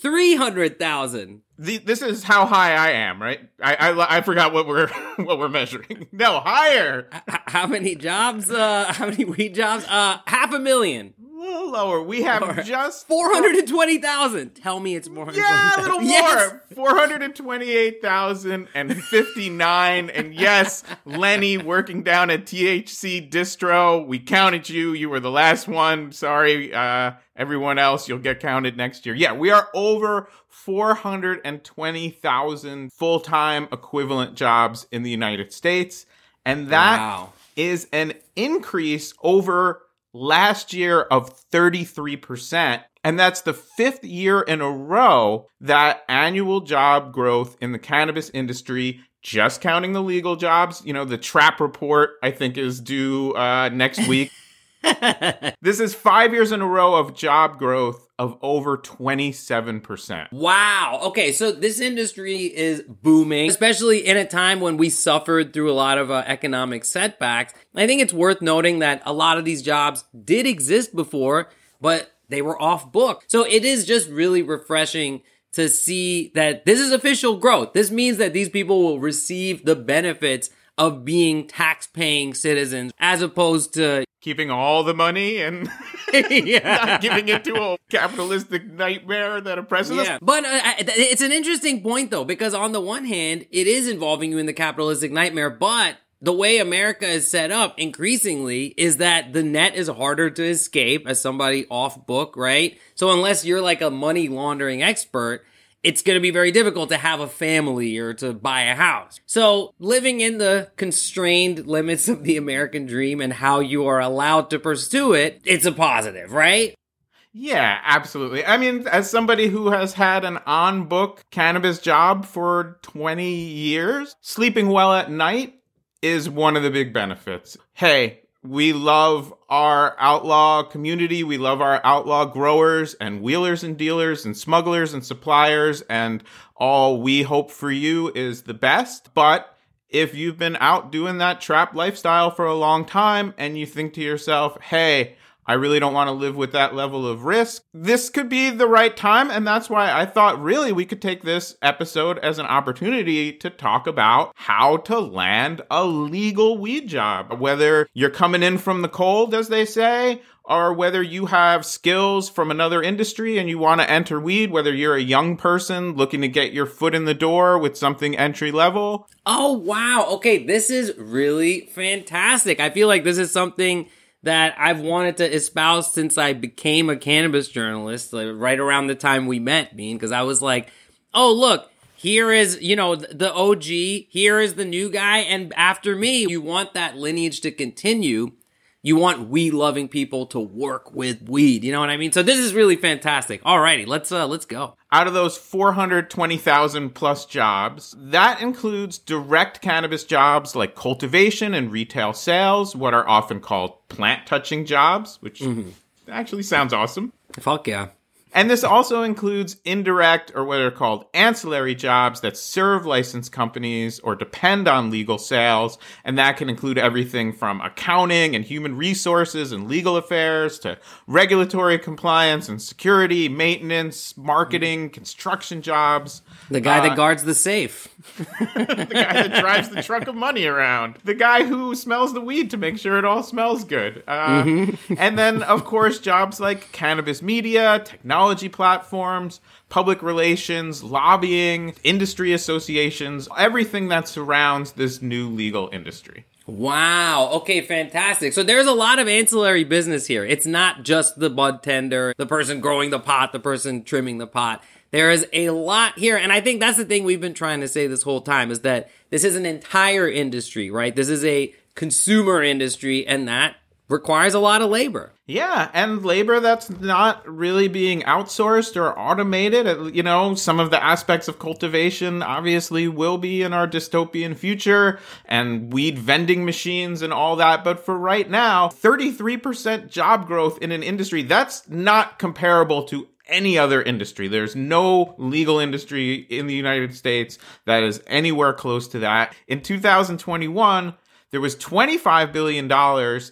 300,000. 0.01 1.43
This 1.59 2.03
is 2.03 2.23
how 2.23 2.47
high 2.47 2.75
I 2.75 2.91
am, 2.93 3.21
right? 3.21 3.41
I, 3.61 3.75
I, 3.75 4.19
I 4.19 4.21
forgot 4.21 4.53
what 4.53 4.67
we're 4.67 4.89
what 5.17 5.39
we're 5.39 5.49
measuring. 5.49 6.07
No, 6.13 6.41
higher. 6.41 7.09
How 7.47 7.67
many 7.67 7.95
jobs? 7.95 8.51
Uh, 8.51 8.85
how 8.93 9.07
many 9.07 9.25
weed 9.25 9.55
jobs? 9.55 9.85
Uh, 9.89 10.19
half 10.27 10.53
a 10.53 10.59
million 10.59 11.15
A 11.19 11.39
little 11.41 11.71
lower. 11.71 12.03
We 12.03 12.23
have 12.23 12.43
lower. 12.43 12.63
just 12.63 13.07
four 13.07 13.33
hundred 13.33 13.57
and 13.57 13.69
twenty 13.69 13.99
thousand. 13.99 14.51
Tell 14.55 14.81
me 14.81 14.95
it's 14.97 15.09
more. 15.09 15.31
Yeah, 15.33 15.81
a 15.81 15.83
little 15.83 16.01
more. 16.01 16.09
Yes. 16.11 16.53
Four 16.75 16.91
hundred 16.97 17.23
and 17.23 17.35
twenty-eight 17.35 18.01
thousand 18.03 18.69
and 18.75 19.03
fifty-nine. 19.05 20.11
and 20.11 20.35
yes, 20.35 20.83
Lenny 21.05 21.59
working 21.59 22.03
down 22.03 22.31
at 22.31 22.47
THC 22.47 23.29
Distro. 23.31 24.05
We 24.07 24.19
counted 24.19 24.69
you. 24.69 24.93
You 24.93 25.09
were 25.11 25.21
the 25.21 25.31
last 25.31 25.69
one. 25.69 26.13
Sorry, 26.13 26.73
uh, 26.75 27.13
everyone 27.37 27.79
else. 27.79 28.09
You'll 28.09 28.19
get 28.19 28.41
counted 28.41 28.77
next 28.77 29.07
year. 29.07 29.15
Yeah, 29.15 29.33
we 29.35 29.51
are 29.51 29.69
over 29.75 30.29
four 30.69 30.93
hundred 30.93 31.41
and 31.47 31.65
twenty 31.65 32.11
thousand 32.11 32.93
full-time 32.93 33.67
equivalent 33.73 34.35
jobs 34.35 34.87
in 34.93 35.03
the 35.03 35.09
United 35.09 35.51
States, 35.51 36.05
and 36.45 36.69
that 36.69 36.99
wow. 36.99 37.33
is 37.57 37.89
an 37.91 38.13
increase 38.37 39.15
over 39.23 39.81
last 40.13 40.75
year 40.75 41.01
of 41.01 41.49
33%. 41.51 42.83
And 43.03 43.19
that's 43.19 43.41
the 43.41 43.55
fifth 43.55 44.05
year 44.05 44.43
in 44.43 44.61
a 44.61 44.71
row 44.71 45.47
that 45.63 46.03
annual 46.07 46.61
job 46.61 47.15
growth 47.15 47.57
in 47.63 47.73
the 47.73 47.79
cannabis 47.79 48.29
industry, 48.35 49.01
just 49.23 49.63
counting 49.63 49.95
the 49.95 50.03
legal 50.03 50.37
jobs, 50.37 50.83
you 50.85 50.93
know, 50.93 51.07
the 51.07 51.17
trap 51.17 51.61
report, 51.61 52.11
I 52.23 52.31
think, 52.31 52.59
is 52.59 52.79
due 52.79 53.33
uh, 53.33 53.71
next 53.71 54.07
week. 54.09 54.33
this 55.63 55.81
is 55.81 55.95
five 55.95 56.33
years 56.33 56.53
in 56.53 56.61
a 56.61 56.67
row 56.67 56.95
of 56.95 57.15
job 57.15 57.59
growth 57.59 58.09
of 58.19 58.37
over 58.43 58.77
27%. 58.77 60.33
Wow. 60.33 61.01
Okay, 61.05 61.33
so 61.33 61.53
this 61.53 61.81
industry 61.81 62.45
is 62.45 62.83
booming, 62.83 63.49
especially 63.49 64.07
in 64.07 64.17
a 64.17 64.27
time 64.27 64.61
when 64.61 64.77
we 64.77 64.91
suffered 64.91 65.53
through 65.53 65.71
a 65.71 65.75
lot 65.75 65.99
of 65.99 66.11
uh, 66.11 66.25
economic 66.27 66.85
setbacks. 66.85 67.55
I 67.75 67.87
think 67.87 68.03
it's 68.03 68.13
worth 68.13 68.41
noting 68.43 68.81
that 68.81 69.03
a 69.05 69.13
lot 69.13 69.39
of 69.39 69.45
these 69.45 69.63
jobs 69.63 70.05
did 70.25 70.47
exist 70.47 70.95
before, 70.95 71.49
but 71.81 72.11
they 72.29 72.43
were 72.43 72.61
off 72.61 72.91
book. 72.91 73.25
So 73.29 73.45
it 73.45 73.65
is 73.65 73.87
just 73.87 74.09
really 74.09 74.43
refreshing 74.43 75.23
to 75.53 75.69
see 75.69 76.31
that 76.35 76.67
this 76.67 76.79
is 76.79 76.93
official 76.93 77.37
growth. 77.37 77.73
This 77.73 77.91
means 77.91 78.19
that 78.19 78.33
these 78.33 78.49
people 78.49 78.83
will 78.83 79.01
receive 79.01 79.65
the 79.65 79.77
benefits 79.77 80.51
of 80.79 81.05
being 81.05 81.47
tax 81.47 81.87
paying 81.87 82.33
citizens 82.33 82.93
as 82.99 83.21
opposed 83.21 83.75
to 83.75 84.05
keeping 84.21 84.51
all 84.51 84.83
the 84.83 84.95
money 84.95 85.39
and 85.39 85.65
not 86.13 87.01
giving 87.01 87.29
it 87.29 87.45
to 87.45 87.55
a 87.55 87.77
capitalistic 87.91 88.67
nightmare 88.67 89.41
that 89.41 89.59
oppresses 89.59 89.97
yeah. 89.97 90.15
us. 90.15 90.19
But 90.23 90.45
uh, 90.45 90.61
it's 90.79 91.23
an 91.23 91.33
interesting 91.33 91.83
point 91.83 92.11
though, 92.11 92.25
because 92.25 92.55
on 92.55 92.73
the 92.73 92.81
one 92.81 93.05
hand, 93.05 93.47
it 93.51 93.67
is 93.67 93.89
involving 93.89 94.31
you 94.31 94.39
in 94.39 94.47
the 94.47 94.53
capitalistic 94.53 95.13
nightmare, 95.13 95.51
but 95.51 95.97
the 96.21 96.33
way 96.33 96.59
America 96.59 97.07
is 97.07 97.31
set 97.31 97.53
up 97.53 97.79
increasingly 97.79 98.67
is 98.77 98.97
that 98.97 99.33
the 99.33 99.43
net 99.43 99.77
is 99.77 99.89
harder 99.89 100.31
to 100.31 100.45
escape 100.45 101.07
as 101.07 101.21
somebody 101.21 101.67
off 101.71 102.07
book, 102.07 102.37
right? 102.37 102.79
So 102.97 103.13
unless 103.13 103.45
you're 103.45 103.63
like 103.63 103.83
a 103.83 103.91
money 103.91 104.29
laundering 104.29 104.83
expert, 104.83 105.45
it's 105.83 106.03
going 106.03 106.17
to 106.17 106.21
be 106.21 106.31
very 106.31 106.51
difficult 106.51 106.89
to 106.91 106.97
have 106.97 107.21
a 107.21 107.29
family 107.29 107.99
or 107.99 108.15
to 108.15 108.33
buy 108.33 108.63
a 108.63 108.75
house. 108.75 109.21
So, 109.27 109.75
living 109.79 110.21
in 110.21 110.39
the 110.39 110.71
constrained 110.77 111.67
limits 111.67 112.09
of 112.09 112.25
the 112.25 112.37
American 112.37 112.87
dream 112.87 113.21
and 113.21 113.33
how 113.33 113.61
you 113.61 113.87
are 113.87 114.01
allowed 114.01 114.51
to 114.51 114.59
pursue 114.59 115.13
it, 115.13 115.41
it's 115.45 115.67
a 115.67 115.73
positive, 115.73 116.33
right? 116.33 116.75
Yeah, 117.33 117.79
absolutely. 117.85 118.45
I 118.45 118.57
mean, 118.57 118.89
as 118.89 119.09
somebody 119.09 119.49
who 119.49 119.69
has 119.69 119.93
had 119.93 120.25
an 120.25 120.39
on 120.47 120.87
book 120.87 121.25
cannabis 121.31 121.79
job 121.79 122.25
for 122.25 122.79
20 122.83 123.31
years, 123.31 124.17
sleeping 124.21 124.69
well 124.69 124.93
at 124.93 125.11
night 125.11 125.55
is 126.03 126.29
one 126.29 126.57
of 126.57 126.63
the 126.63 126.71
big 126.71 126.93
benefits. 126.93 127.57
Hey, 127.75 128.23
we 128.49 128.73
love 128.73 129.35
our 129.51 129.95
outlaw 129.99 130.63
community. 130.63 131.23
We 131.23 131.37
love 131.37 131.61
our 131.61 131.81
outlaw 131.85 132.25
growers 132.25 132.95
and 132.95 133.21
wheelers 133.21 133.63
and 133.63 133.77
dealers 133.77 134.25
and 134.25 134.37
smugglers 134.37 134.95
and 134.95 135.05
suppliers. 135.05 135.83
And 135.83 136.25
all 136.57 137.03
we 137.03 137.23
hope 137.23 137.51
for 137.51 137.71
you 137.71 138.11
is 138.15 138.43
the 138.43 138.55
best. 138.55 139.13
But 139.13 139.55
if 139.91 140.15
you've 140.15 140.39
been 140.39 140.57
out 140.61 140.91
doing 140.91 141.19
that 141.19 141.41
trap 141.43 141.75
lifestyle 141.75 142.31
for 142.31 142.47
a 142.47 142.55
long 142.55 142.87
time 142.87 143.35
and 143.37 143.59
you 143.59 143.67
think 143.67 143.93
to 143.95 144.01
yourself, 144.01 144.61
hey, 144.63 145.17
I 145.49 145.55
really 145.55 145.81
don't 145.81 145.95
want 145.95 146.09
to 146.09 146.13
live 146.13 146.37
with 146.37 146.53
that 146.53 146.75
level 146.75 147.09
of 147.09 147.25
risk. 147.25 147.65
This 147.73 148.11
could 148.11 148.29
be 148.29 148.51
the 148.51 148.69
right 148.69 148.95
time. 148.95 149.31
And 149.31 149.47
that's 149.47 149.71
why 149.71 149.91
I 149.91 150.05
thought 150.05 150.43
really 150.43 150.73
we 150.73 150.85
could 150.85 151.01
take 151.01 151.23
this 151.23 151.57
episode 151.63 152.19
as 152.19 152.39
an 152.39 152.45
opportunity 152.45 153.33
to 153.33 153.49
talk 153.49 153.87
about 153.87 154.33
how 154.35 154.77
to 154.77 154.99
land 154.99 155.63
a 155.71 155.87
legal 155.87 156.59
weed 156.59 156.87
job. 156.87 157.41
Whether 157.41 157.89
you're 157.95 158.11
coming 158.11 158.43
in 158.43 158.59
from 158.59 158.83
the 158.83 158.91
cold, 158.91 159.33
as 159.33 159.49
they 159.49 159.65
say, 159.65 160.21
or 160.45 160.73
whether 160.75 161.03
you 161.03 161.27
have 161.27 161.65
skills 161.65 162.29
from 162.29 162.51
another 162.51 162.83
industry 162.83 163.39
and 163.39 163.49
you 163.49 163.59
want 163.59 163.81
to 163.81 163.91
enter 163.91 164.21
weed, 164.21 164.51
whether 164.51 164.75
you're 164.75 164.97
a 164.97 165.03
young 165.03 165.37
person 165.37 165.95
looking 165.95 166.21
to 166.23 166.29
get 166.29 166.53
your 166.53 166.67
foot 166.67 166.95
in 166.95 167.07
the 167.07 167.15
door 167.15 167.59
with 167.59 167.77
something 167.77 168.17
entry 168.17 168.53
level. 168.53 169.09
Oh, 169.25 169.53
wow. 169.53 170.07
Okay, 170.13 170.45
this 170.45 170.69
is 170.69 170.93
really 170.99 171.71
fantastic. 171.75 172.61
I 172.61 172.71
feel 172.71 172.89
like 172.89 173.05
this 173.05 173.19
is 173.19 173.31
something 173.31 173.89
that 174.23 174.55
I've 174.59 174.81
wanted 174.81 175.17
to 175.19 175.35
espouse 175.35 175.93
since 175.93 176.19
I 176.19 176.33
became 176.33 176.91
a 176.91 176.97
cannabis 176.97 177.49
journalist, 177.49 178.13
like 178.13 178.29
right 178.33 178.59
around 178.59 178.89
the 178.89 178.95
time 178.95 179.27
we 179.27 179.39
met, 179.39 179.77
Bean, 179.77 179.97
because 179.97 180.13
I 180.13 180.23
was 180.23 180.43
like, 180.43 180.71
oh, 181.15 181.33
look, 181.33 181.71
here 181.95 182.33
is, 182.33 182.61
you 182.61 182.77
know, 182.77 182.97
the 182.97 183.33
OG, 183.33 183.63
here 183.63 184.41
is 184.41 184.55
the 184.55 184.65
new 184.65 184.91
guy, 184.91 185.19
and 185.19 185.53
after 185.55 185.97
me, 185.97 186.27
you 186.29 186.41
want 186.41 186.75
that 186.75 186.97
lineage 186.97 187.41
to 187.43 187.51
continue. 187.51 188.33
You 188.83 188.97
want 188.97 189.29
weed 189.29 189.55
loving 189.55 189.89
people 189.89 190.27
to 190.27 190.39
work 190.39 190.95
with 190.95 191.29
weed. 191.29 191.65
You 191.65 191.73
know 191.73 191.81
what 191.81 191.91
I 191.91 191.97
mean? 191.97 192.13
So 192.13 192.23
this 192.23 192.39
is 192.39 192.55
really 192.55 192.77
fantastic. 192.77 193.43
Alrighty, 193.43 193.87
let's 193.87 194.13
uh 194.13 194.27
let's 194.27 194.45
go. 194.47 194.77
Out 194.91 195.07
of 195.07 195.15
those 195.15 195.37
420,000 195.37 196.95
plus 196.95 197.27
jobs, 197.27 197.95
that 197.99 198.41
includes 198.41 198.99
direct 198.99 199.61
cannabis 199.61 200.05
jobs 200.05 200.57
like 200.57 200.75
cultivation 200.75 201.55
and 201.55 201.71
retail 201.71 202.13
sales, 202.13 202.75
what 202.75 202.95
are 202.95 203.07
often 203.07 203.41
called 203.41 203.87
plant 203.89 204.27
touching 204.27 204.65
jobs, 204.65 205.19
which 205.21 205.41
mm-hmm. 205.41 205.71
actually 206.09 206.43
sounds 206.43 206.73
awesome. 206.73 207.13
Fuck 207.33 207.67
yeah. 207.67 207.89
And 208.35 208.51
this 208.51 208.63
also 208.63 209.03
includes 209.03 209.57
indirect 209.65 210.33
or 210.35 210.45
what 210.45 210.61
are 210.61 210.71
called 210.71 211.07
ancillary 211.15 211.75
jobs 211.75 212.21
that 212.21 212.37
serve 212.37 212.85
licensed 212.85 213.33
companies 213.33 213.99
or 214.01 214.15
depend 214.15 214.69
on 214.69 214.91
legal 214.91 215.19
sales. 215.19 215.79
And 216.05 216.19
that 216.19 216.37
can 216.37 216.49
include 216.49 216.79
everything 216.79 217.33
from 217.33 217.61
accounting 217.61 218.35
and 218.35 218.45
human 218.45 218.77
resources 218.77 219.53
and 219.53 219.69
legal 219.69 219.97
affairs 219.97 220.59
to 220.61 220.79
regulatory 221.07 221.79
compliance 221.79 222.49
and 222.49 222.61
security, 222.61 223.29
maintenance, 223.29 224.17
marketing, 224.17 224.91
construction 224.91 225.63
jobs. 225.63 226.23
The 226.51 226.61
guy 226.61 226.79
uh, 226.79 226.89
that 226.89 226.97
guards 226.97 227.25
the 227.25 227.35
safe. 227.35 227.89
the 228.19 228.89
guy 228.91 229.29
that 229.29 229.41
drives 229.41 229.71
the 229.71 229.83
truck 229.83 230.07
of 230.07 230.15
money 230.15 230.45
around. 230.45 230.97
The 231.05 231.15
guy 231.15 231.45
who 231.45 231.75
smells 231.75 232.13
the 232.13 232.21
weed 232.21 232.51
to 232.51 232.57
make 232.57 232.79
sure 232.79 232.99
it 232.99 233.05
all 233.05 233.23
smells 233.23 233.65
good. 233.65 234.03
Uh, 234.07 234.43
mm-hmm. 234.43 234.95
and 234.99 235.19
then, 235.19 235.43
of 235.43 235.65
course, 235.65 235.99
jobs 235.99 236.41
like 236.41 236.71
cannabis 236.73 237.23
media, 237.23 237.83
technology 237.85 238.18
platforms, 238.53 239.41
public 239.69 240.03
relations, 240.03 240.83
lobbying, 240.83 241.75
industry 241.85 242.33
associations, 242.33 243.29
everything 243.37 243.89
that 243.89 244.09
surrounds 244.09 244.73
this 244.73 245.01
new 245.03 245.29
legal 245.29 245.69
industry. 245.73 246.25
Wow. 246.47 247.29
Okay, 247.35 247.61
fantastic. 247.61 248.33
So 248.33 248.43
there's 248.43 248.67
a 248.67 248.73
lot 248.73 248.99
of 248.99 249.07
ancillary 249.07 249.65
business 249.65 250.07
here. 250.07 250.25
It's 250.25 250.47
not 250.47 250.83
just 250.83 251.19
the 251.19 251.29
bud 251.29 251.63
tender, 251.63 252.15
the 252.17 252.25
person 252.25 252.61
growing 252.61 252.89
the 252.89 252.99
pot, 252.99 253.33
the 253.33 253.39
person 253.39 253.85
trimming 253.85 254.17
the 254.17 254.27
pot 254.27 254.63
There 254.91 255.11
is 255.11 255.27
a 255.35 255.51
lot 255.51 255.99
here. 255.99 256.17
And 256.17 256.33
I 256.33 256.41
think 256.41 256.61
that's 256.61 256.79
the 256.79 256.87
thing 256.87 257.05
we've 257.05 257.21
been 257.21 257.35
trying 257.35 257.61
to 257.61 257.69
say 257.69 257.87
this 257.87 258.03
whole 258.03 258.23
time 258.23 258.51
is 258.51 258.61
that 258.61 258.91
this 259.11 259.25
is 259.25 259.37
an 259.37 259.45
entire 259.45 260.09
industry, 260.09 260.71
right? 260.71 260.97
This 260.97 261.11
is 261.11 261.25
a 261.25 261.55
consumer 261.75 262.43
industry 262.43 263.07
and 263.07 263.29
that 263.29 263.57
requires 263.89 264.35
a 264.35 264.39
lot 264.39 264.63
of 264.63 264.71
labor. 264.71 265.13
Yeah, 265.27 265.71
and 265.73 266.05
labor 266.05 266.41
that's 266.41 266.71
not 266.71 267.27
really 267.29 267.69
being 267.69 268.03
outsourced 268.03 268.77
or 268.77 268.99
automated. 268.99 269.67
Uh, 269.67 269.85
you 269.85 270.03
know, 270.03 270.35
some 270.35 270.61
of 270.61 270.71
the 270.71 270.83
aspects 270.83 271.29
of 271.29 271.39
cultivation 271.39 272.23
obviously 272.23 272.89
will 272.89 273.19
be 273.19 273.43
in 273.43 273.53
our 273.53 273.67
dystopian 273.67 274.37
future 274.37 274.99
and 275.25 275.73
weed 275.73 275.99
vending 275.99 276.45
machines 276.45 277.03
and 277.03 277.13
all 277.13 277.37
that. 277.37 277.65
But 277.65 277.85
for 277.85 277.97
right 277.97 278.29
now, 278.29 278.69
33% 278.69 279.89
job 279.89 280.27
growth 280.27 280.59
in 280.63 280.73
an 280.73 280.83
industry 280.83 281.23
that's 281.23 281.69
not 281.69 282.19
comparable 282.19 282.85
to 282.85 283.09
any 283.29 283.59
other 283.59 283.83
industry. 283.83 284.27
There's 284.27 284.57
no 284.57 285.15
legal 285.19 285.59
industry 285.59 286.15
in 286.15 286.47
the 286.47 286.55
United 286.55 286.95
States 286.95 287.39
that 287.67 287.83
is 287.83 288.03
anywhere 288.07 288.55
close 288.55 288.89
to 288.89 289.01
that. 289.01 289.35
In 289.47 289.61
2021, 289.61 290.95
there 291.31 291.41
was 291.41 291.57
$25 291.57 292.33
billion 292.33 292.71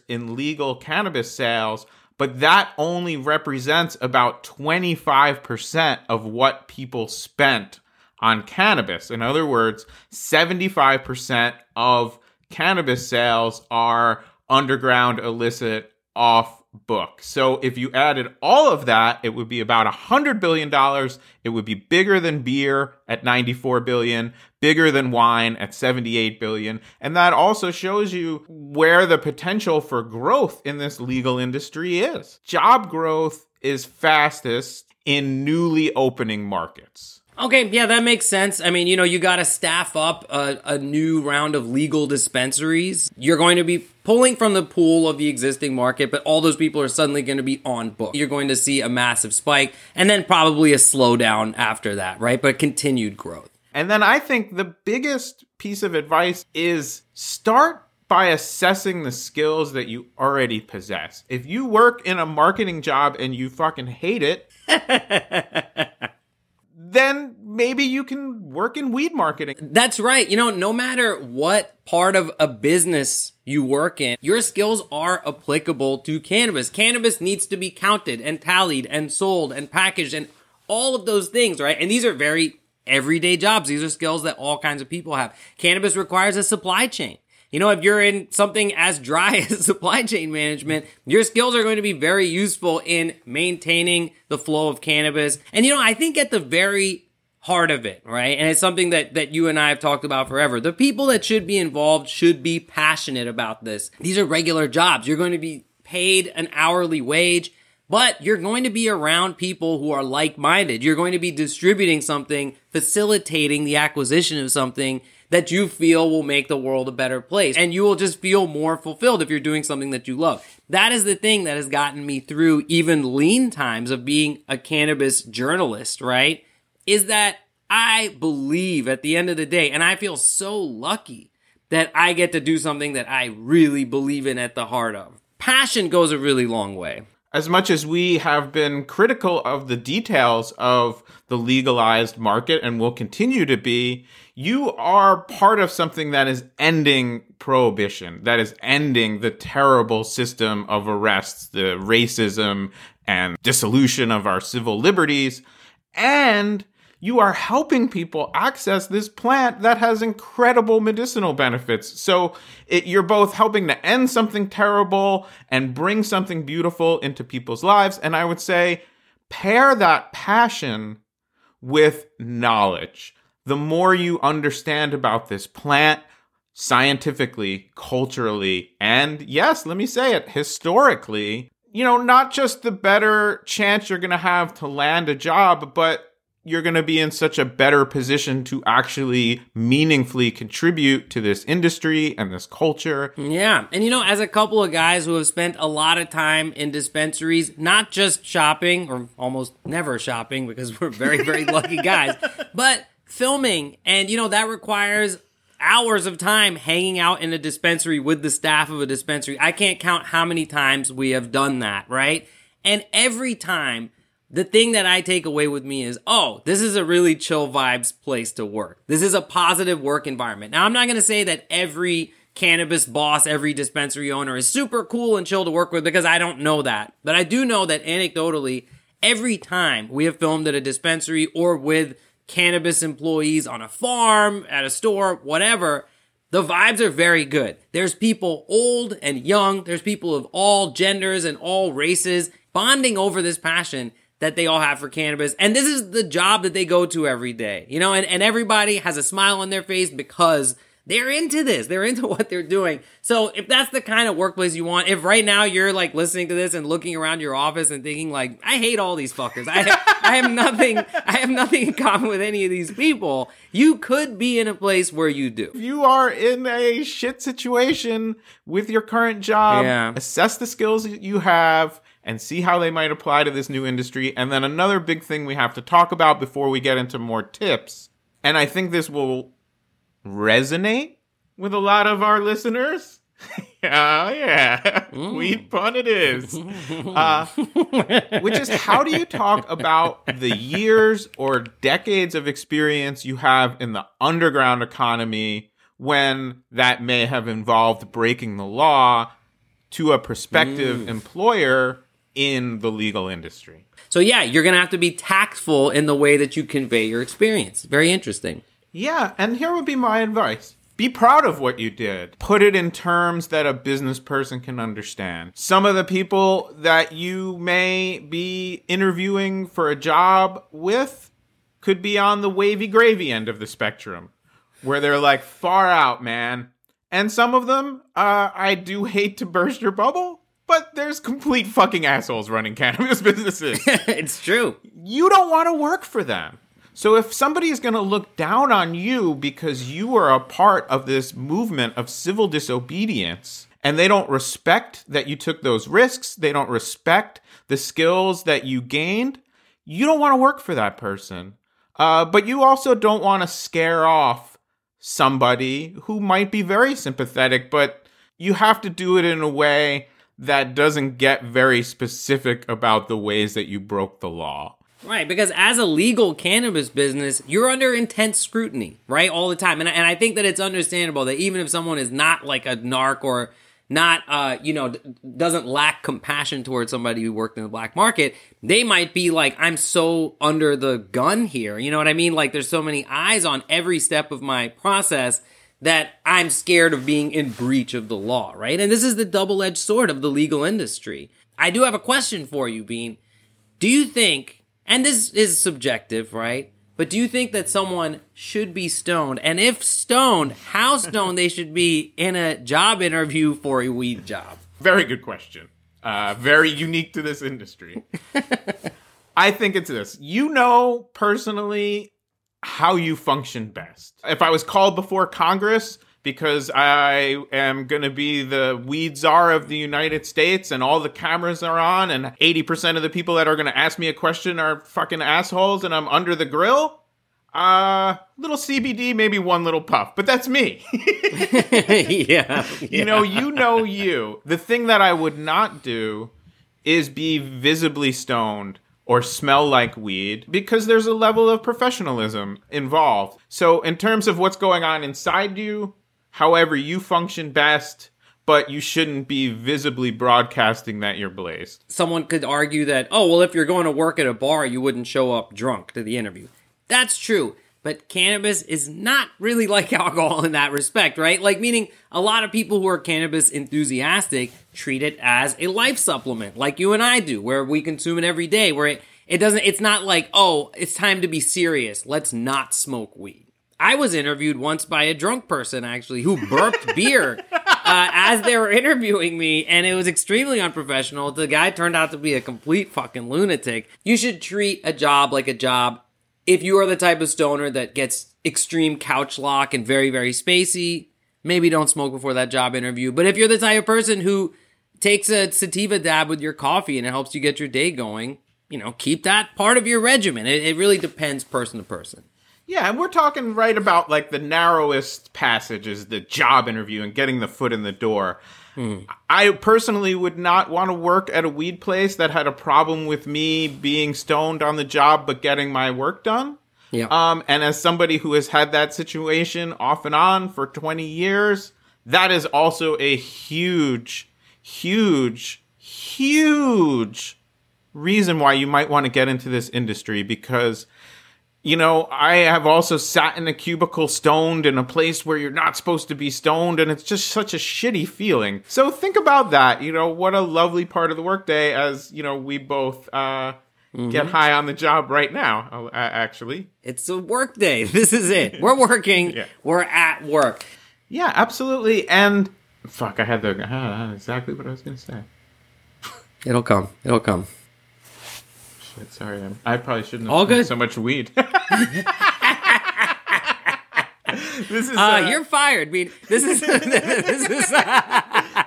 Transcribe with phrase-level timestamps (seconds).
[0.09, 1.87] in legal cannabis sales,
[2.19, 7.81] but that only represents about 25% of what people spent
[8.21, 9.11] on cannabis.
[9.11, 12.19] In other words, 75% of
[12.51, 17.23] cannabis sales are underground, illicit, off book.
[17.23, 21.19] So if you added all of that, it would be about hundred billion dollars.
[21.45, 24.35] It would be bigger than beer at 94 billion,
[24.67, 26.81] bigger than wine at 78 billion.
[27.01, 32.41] And that also shows you where the potential for growth in this legal industry is.
[32.45, 37.21] Job growth is fastest in newly opening markets.
[37.39, 38.61] Okay, yeah, that makes sense.
[38.61, 42.09] I mean, you know, you got to staff up a, a, new round of legal
[42.09, 43.13] dispensaries.
[43.17, 46.57] You're going to be pulling from the pool of the existing market, but all those
[46.57, 48.17] people are suddenly going to be on book.
[48.17, 52.43] You're going to see a massive spike and then probably a slowdown after that, right?
[52.43, 53.56] But continued growth.
[53.77, 59.75] And then I think the biggest piece of advice is start by assessing the skills
[59.75, 61.25] that you already possess.
[61.29, 64.51] If you work in a marketing job and you fucking hate it,
[66.75, 69.57] then maybe you can work in weed marketing.
[69.61, 70.27] That's right.
[70.27, 75.23] You know, no matter what part of a business you work in, your skills are
[75.29, 76.71] applicable to cannabis.
[76.71, 80.29] Cannabis needs to be counted and tallied and sold and packaged and
[80.67, 81.77] all of those things, right?
[81.79, 83.69] And these are very everyday jobs.
[83.69, 85.37] These are skills that all kinds of people have.
[85.59, 87.19] Cannabis requires a supply chain.
[87.51, 91.63] You know, if you're in something as dry as supply chain management, your skills are
[91.63, 95.39] going to be very useful in maintaining the flow of cannabis.
[95.53, 97.07] And you know, I think at the very
[97.41, 98.37] heart of it, right?
[98.39, 100.61] And it's something that, that you and I have talked about forever.
[100.61, 103.91] The people that should be involved should be passionate about this.
[104.01, 105.07] These are regular jobs.
[105.07, 107.53] You're going to be paid an hourly wage,
[107.89, 110.83] but you're going to be around people who are like-minded.
[110.83, 115.01] You're going to be distributing something, facilitating the acquisition of something
[115.31, 117.57] that you feel will make the world a better place.
[117.57, 120.45] And you will just feel more fulfilled if you're doing something that you love.
[120.69, 124.59] That is the thing that has gotten me through even lean times of being a
[124.59, 126.45] cannabis journalist, right?
[126.87, 127.39] Is that
[127.69, 131.33] I believe at the end of the day, and I feel so lucky
[131.71, 135.21] that I get to do something that I really believe in at the heart of.
[135.39, 137.03] Passion goes a really long way
[137.37, 142.81] as much as we have been critical of the details of the legalized market and
[142.81, 148.55] will continue to be, you are part of something that is ending prohibition, that is
[148.63, 152.71] ending the terrible system of arrests, the racism
[153.07, 155.43] and dissolution of our civil liberties,
[155.93, 156.65] and
[156.99, 162.01] you are helping people access this plant that has incredible medicinal benefits.
[162.01, 162.35] So
[162.67, 167.99] it, you're both helping to end something terrible and bring something beautiful into people's lives.
[167.99, 168.83] And I would say
[169.29, 170.99] pair that passion
[171.61, 173.15] with knowledge.
[173.45, 176.03] The more you understand about this plant,
[176.55, 183.43] scientifically, culturally, and yes, let me say it, historically, you know, not just the better
[183.45, 186.16] chance you're going to have to land a job, but
[186.47, 191.45] you're going to be in such a better position to actually meaningfully contribute to this
[191.45, 193.13] industry and this culture.
[193.17, 193.67] Yeah.
[193.73, 196.53] And you know, as a couple of guys who have spent a lot of time
[196.53, 202.15] in dispensaries, not just shopping or almost never shopping because we're very, very lucky guys,
[202.55, 203.77] but filming.
[203.85, 205.19] And you know, that requires
[205.59, 209.37] hours of time hanging out in a dispensary with the staff of a dispensary.
[209.41, 212.29] I can't count how many times we have done that, right?
[212.65, 213.91] And every time
[214.31, 217.49] the thing that I take away with me is, oh, this is a really chill
[217.49, 218.83] vibes place to work.
[218.87, 220.53] This is a positive work environment.
[220.53, 224.85] Now, I'm not going to say that every cannabis boss, every dispensary owner is super
[224.85, 226.93] cool and chill to work with because I don't know that.
[227.05, 228.67] But I do know that anecdotally,
[229.03, 234.45] every time we have filmed at a dispensary or with cannabis employees on a farm,
[234.51, 235.87] at a store, whatever,
[236.33, 237.57] the vibes are very good.
[237.73, 243.23] There's people old and young, there's people of all genders and all races bonding over
[243.23, 245.35] this passion that they all have for cannabis.
[245.39, 248.23] And this is the job that they go to every day, you know, and, and
[248.23, 250.57] everybody has a smile on their face because
[250.87, 251.67] they're into this.
[251.67, 252.81] They're into what they're doing.
[253.03, 256.29] So if that's the kind of workplace you want, if right now you're like listening
[256.29, 259.49] to this and looking around your office and thinking like, I hate all these fuckers.
[259.49, 263.31] I I have nothing I have nothing in common with any of these people.
[263.53, 265.51] You could be in a place where you do.
[265.55, 268.15] If you are in a shit situation
[268.47, 269.93] with your current job, Yeah.
[269.97, 274.17] assess the skills you have and see how they might apply to this new industry.
[274.17, 277.23] And then another big thing we have to talk about before we get into more
[277.23, 277.91] tips,
[278.23, 279.33] and I think this will
[280.07, 280.97] resonate
[281.37, 283.01] with a lot of our listeners.
[283.33, 286.39] Oh yeah, weed pun it is.
[286.87, 287.27] Uh,
[288.21, 293.57] which is how do you talk about the years or decades of experience you have
[293.61, 299.11] in the underground economy when that may have involved breaking the law
[299.71, 301.85] to a prospective employer
[302.17, 303.67] in the legal industry?
[303.89, 307.03] So yeah, you're gonna have to be tactful in the way that you convey your
[307.03, 307.63] experience.
[307.63, 308.43] Very interesting.
[308.73, 310.57] Yeah, and here would be my advice.
[310.77, 312.19] Be proud of what you did.
[312.19, 315.33] Put it in terms that a business person can understand.
[315.35, 321.11] Some of the people that you may be interviewing for a job with
[321.63, 324.11] could be on the wavy gravy end of the spectrum,
[324.61, 326.51] where they're like far out, man.
[326.91, 331.47] And some of them, uh, I do hate to burst your bubble, but there's complete
[331.47, 334.57] fucking assholes running cannabis businesses it's true.
[334.85, 336.39] you don't want to work for them.
[336.77, 340.67] So if somebody is going to look down on you because you are a part
[340.69, 346.15] of this movement of civil disobedience and they don't respect that you took those risks,
[346.15, 349.21] they don't respect the skills that you gained,
[349.65, 351.39] you don't want to work for that person.
[351.77, 354.37] Uh, but you also don't want to scare off
[354.79, 357.87] somebody who might be very sympathetic, but
[358.19, 362.97] you have to do it in a way that doesn't get very specific about the
[362.97, 364.57] ways that you broke the law.
[364.85, 369.61] Right, because as a legal cannabis business, you're under intense scrutiny, right, all the time.
[369.61, 372.57] And, and I think that it's understandable that even if someone is not like a
[372.57, 373.33] narc or
[373.69, 374.75] not, uh, you know,
[375.17, 379.35] doesn't lack compassion towards somebody who worked in the black market, they might be like,
[379.39, 381.59] I'm so under the gun here.
[381.59, 382.13] You know what I mean?
[382.13, 385.21] Like, there's so many eyes on every step of my process
[385.61, 388.61] that I'm scared of being in breach of the law, right?
[388.61, 391.11] And this is the double edged sword of the legal industry.
[391.39, 392.99] I do have a question for you, Bean.
[393.59, 396.53] Do you think, and this is subjective, right?
[396.77, 399.19] But do you think that someone should be stoned?
[399.21, 404.07] And if stoned, how stoned they should be in a job interview for a weed
[404.07, 404.39] job?
[404.61, 405.49] Very good question.
[405.83, 407.85] Uh, very unique to this industry.
[409.17, 409.97] I think it's this.
[410.01, 411.93] You know personally
[412.47, 413.93] how you function best.
[414.05, 419.33] If I was called before Congress because I am going to be the weed czar
[419.33, 423.17] of the United States and all the cameras are on and 80% of the people
[423.17, 426.25] that are going to ask me a question are fucking assholes and I'm under the
[426.25, 426.83] grill,
[427.35, 430.65] uh, little CBD, maybe one little puff, but that's me.
[430.73, 434.23] yeah, you know, you know you.
[434.25, 436.11] The thing that I would not do
[436.65, 443.21] is be visibly stoned or smell like weed because there's a level of professionalism involved.
[443.29, 445.75] So, in terms of what's going on inside you,
[446.11, 447.91] however you function best,
[448.25, 451.65] but you shouldn't be visibly broadcasting that you're blazed.
[451.69, 454.61] someone could argue that, oh, well, if you're going to work at a bar, you
[454.61, 456.27] wouldn't show up drunk to the interview.
[456.69, 457.37] That's true.
[457.67, 461.21] But cannabis is not really like alcohol in that respect, right?
[461.21, 465.77] Like, meaning a lot of people who are cannabis enthusiastic treat it as a life
[465.77, 469.19] supplement, like you and I do, where we consume it every day, where it, it
[469.19, 471.85] doesn't, it's not like, oh, it's time to be serious.
[471.85, 473.27] Let's not smoke weed.
[473.59, 478.39] I was interviewed once by a drunk person, actually, who burped beer uh, as they
[478.39, 481.11] were interviewing me, and it was extremely unprofessional.
[481.11, 483.69] The guy turned out to be a complete fucking lunatic.
[483.83, 485.81] You should treat a job like a job.
[486.27, 490.13] If you are the type of stoner that gets extreme couch lock and very, very
[490.13, 490.89] spacey,
[491.23, 492.93] maybe don't smoke before that job interview.
[492.93, 494.35] But if you're the type of person who
[494.81, 498.19] takes a sativa dab with your coffee and it helps you get your day going,
[498.49, 500.27] you know, keep that part of your regimen.
[500.27, 502.05] It, it really depends person to person.
[502.47, 506.95] Yeah, and we're talking right about like the narrowest passage is the job interview and
[506.95, 508.21] getting the foot in the door.
[509.09, 512.87] I personally would not want to work at a weed place that had a problem
[512.87, 516.39] with me being stoned on the job but getting my work done.
[516.71, 516.87] Yeah.
[516.91, 521.53] Um, and as somebody who has had that situation off and on for 20 years,
[521.85, 524.11] that is also a huge,
[524.43, 527.21] huge, huge
[527.73, 530.67] reason why you might want to get into this industry because
[531.47, 535.31] you know, I have also sat in a cubicle stoned in a place where you're
[535.31, 538.43] not supposed to be stoned, and it's just such a shitty feeling.
[538.49, 539.63] So think about that.
[539.63, 543.35] You know, what a lovely part of the workday as, you know, we both uh,
[543.91, 546.51] get high on the job right now, uh, actually.
[546.65, 547.63] It's a workday.
[547.77, 548.41] This is it.
[548.41, 549.11] We're working.
[549.17, 549.27] Yeah.
[549.45, 550.45] We're at work.
[550.89, 551.89] Yeah, absolutely.
[551.89, 552.29] And
[552.67, 555.05] fuck, I had the uh, exactly what I was gonna say.
[556.25, 556.71] It'll come.
[556.83, 557.29] It'll come.
[558.91, 560.47] Sorry, I'm, I probably shouldn't have All good.
[560.47, 561.11] so much weed.
[564.49, 565.69] this is Uh, uh, you're fired.
[565.69, 567.53] I mean, this is this is.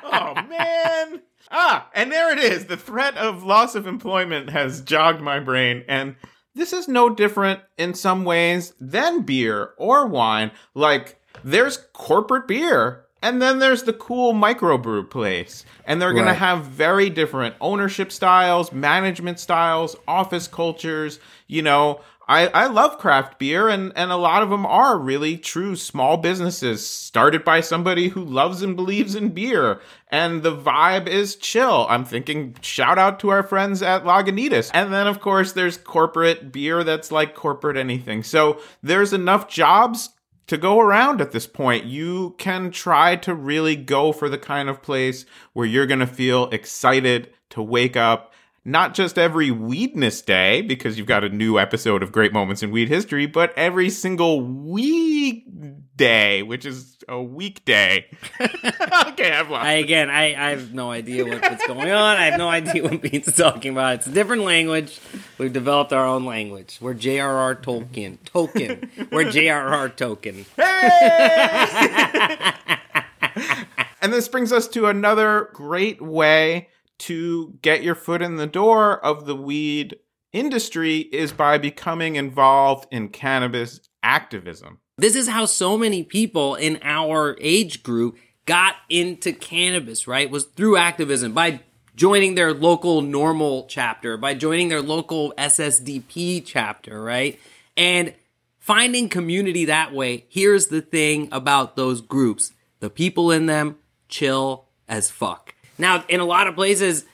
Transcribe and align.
oh 0.04 0.34
man. 0.50 1.22
Ah, 1.52 1.90
and 1.96 2.12
there 2.12 2.32
it 2.32 2.40
is. 2.40 2.66
The 2.66 2.78
threat 2.78 3.18
of 3.18 3.44
loss 3.44 3.74
of 3.76 3.88
employment 3.88 4.52
has 4.52 4.82
jogged 4.82 5.20
my 5.22 5.40
brain, 5.40 5.84
and 5.88 6.16
this 6.54 6.74
is 6.74 6.88
no 6.88 7.10
different 7.10 7.62
in 7.78 7.94
some 7.96 8.24
ways 8.24 8.74
than 8.80 9.22
beer 9.24 9.72
or 9.78 10.06
wine. 10.08 10.52
Like, 10.76 11.20
there's 11.44 11.78
corporate 11.94 12.48
beer, 12.48 13.06
and 13.22 13.42
then 13.42 13.60
there's 13.60 13.84
the 13.84 13.94
cool 13.94 14.34
microbrew 14.34 15.10
place, 15.10 15.66
and 15.86 16.02
they're 16.02 16.14
gonna 16.14 16.34
have 16.34 16.66
very 16.66 17.10
different 17.10 17.56
ownership 17.60 18.12
styles, 18.12 18.72
management 18.72 19.40
styles, 19.40 19.96
office 20.08 20.48
cultures. 20.48 21.20
You 21.48 21.62
know, 21.62 22.02
I, 22.30 22.46
I 22.50 22.68
love 22.68 23.00
craft 23.00 23.40
beer, 23.40 23.70
and, 23.70 23.92
and 23.96 24.12
a 24.12 24.16
lot 24.16 24.44
of 24.44 24.52
them 24.52 24.64
are 24.64 25.00
really 25.00 25.36
true 25.36 25.76
small 25.76 26.16
businesses 26.16 26.86
started 26.86 27.44
by 27.44 27.62
somebody 27.62 28.10
who 28.10 28.24
loves 28.24 28.62
and 28.62 28.76
believes 28.76 29.16
in 29.16 29.30
beer. 29.30 29.82
And 30.10 30.44
the 30.44 30.56
vibe 30.56 31.08
is 31.08 31.36
chill. 31.36 31.88
I'm 31.90 32.06
thinking 32.06 32.56
shout 32.62 33.00
out 33.00 33.20
to 33.22 33.30
our 33.30 33.42
friends 33.42 33.82
at 33.82 34.04
Lagunitas. 34.04 34.70
And 34.76 34.94
then, 34.94 35.08
of 35.08 35.20
course, 35.20 35.54
there's 35.54 35.78
corporate 35.78 36.52
beer 36.52 36.84
that's 36.84 37.12
like 37.12 37.34
corporate 37.34 37.78
anything. 37.78 38.22
So 38.22 38.62
there's 38.84 39.12
enough 39.12 39.48
jobs 39.50 40.10
to 40.50 40.58
go 40.58 40.80
around 40.80 41.22
at 41.22 41.32
this 41.32 41.48
point. 41.48 41.86
You 41.86 42.36
can 42.38 42.72
try 42.72 43.16
to 43.18 43.34
really 43.34 43.76
go 43.76 44.12
for 44.12 44.30
the 44.30 44.38
kind 44.38 44.68
of 44.68 44.82
place 44.82 45.26
where 45.54 45.66
you're 45.66 45.86
going 45.86 46.00
to 46.00 46.08
feel 46.08 46.50
excited 46.50 47.32
to 47.52 47.62
wake 47.62 47.96
up 47.96 48.29
not 48.66 48.94
just 48.94 49.18
every 49.18 49.52
Weednesday, 49.52 50.62
because 50.62 50.98
you've 50.98 51.08
got 51.08 51.24
a 51.24 51.30
new 51.30 51.58
episode 51.58 52.04
of 52.04 52.12
Great 52.12 52.34
Moments 52.34 52.62
in 52.62 52.72
Weed 52.72 52.90
History, 52.90 53.26
but 53.26 53.54
every 53.58 53.90
single 53.90 54.42
weekday, 54.42 56.42
which 56.42 56.66
is 56.66 56.98
a 57.08 57.22
weekday. 57.22 58.06
okay, 58.42 59.32
I've 59.32 59.50
lost. 59.50 59.66
I 59.66 59.74
again, 59.74 60.10
I, 60.10 60.36
I 60.36 60.50
have 60.52 60.74
no 60.74 60.92
idea 60.92 61.26
what, 61.26 61.42
what's 61.42 61.66
going 61.68 61.92
on. 61.92 62.18
I 62.18 62.26
have 62.26 62.38
no 62.38 62.50
idea 62.50 62.84
what 62.84 63.02
Pete's 63.02 63.36
talking 63.36 63.72
about. 63.72 63.96
It's 63.96 64.08
a 64.08 64.12
different 64.12 64.44
language. 64.44 65.00
We've 65.38 65.54
developed 65.54 65.94
our 65.94 66.06
own 66.06 66.26
language. 66.26 66.78
We're 66.82 66.94
J.R.R. 66.94 67.56
Tolkien. 67.56 68.18
Token. 68.26 68.90
We're 69.12 69.32
J.R.R. 69.32 69.90
Token. 69.90 70.46
Hey! 70.56 72.54
And 74.02 74.14
this 74.14 74.28
brings 74.28 74.52
us 74.52 74.68
to 74.70 74.88
another 74.88 75.50
great 75.54 76.02
way 76.02 76.70
to 77.00 77.58
get 77.62 77.84
your 77.84 77.96
foot 77.96 78.22
in 78.22 78.36
the 78.36 78.48
door 78.48 79.04
of 79.04 79.26
the 79.26 79.36
weed 79.36 79.98
industry 80.32 81.00
is 81.00 81.32
by 81.32 81.58
becoming 81.58 82.16
involved 82.16 82.88
in 82.92 83.10
cannabis 83.10 83.82
activism. 84.04 84.80
This 84.98 85.16
is 85.16 85.28
how 85.28 85.46
so 85.46 85.78
many 85.78 86.04
people 86.04 86.56
in 86.56 86.80
our 86.84 87.38
age 87.40 87.84
group 87.84 88.18
got 88.46 88.76
into 88.90 89.32
cannabis, 89.32 90.08
right? 90.08 90.30
Was 90.30 90.46
through 90.46 90.78
activism 90.78 91.34
by 91.34 91.62
joining 91.96 92.36
their 92.36 92.54
local 92.54 93.02
NORML 93.02 93.66
chapter, 93.68 94.18
by 94.18 94.34
joining 94.34 94.70
their 94.70 94.82
local 94.82 95.34
SSDP 95.38 96.44
chapter, 96.46 97.02
right? 97.02 97.40
And 97.76 98.14
finding 98.58 99.10
community 99.10 99.66
that 99.66 99.94
way. 99.94 100.26
Here's 100.30 100.68
the 100.68 100.82
thing 100.82 101.30
about 101.32 101.76
those 101.76 102.02
groups. 102.02 102.52
The 102.80 102.90
people 102.90 103.32
in 103.32 103.46
them 103.48 103.78
chill 104.08 104.68
as 104.88 105.10
fuck. 105.10 105.56
Now, 105.80 106.04
in 106.08 106.20
a 106.20 106.26
lot 106.26 106.48
of 106.48 106.56
places, 106.56 107.06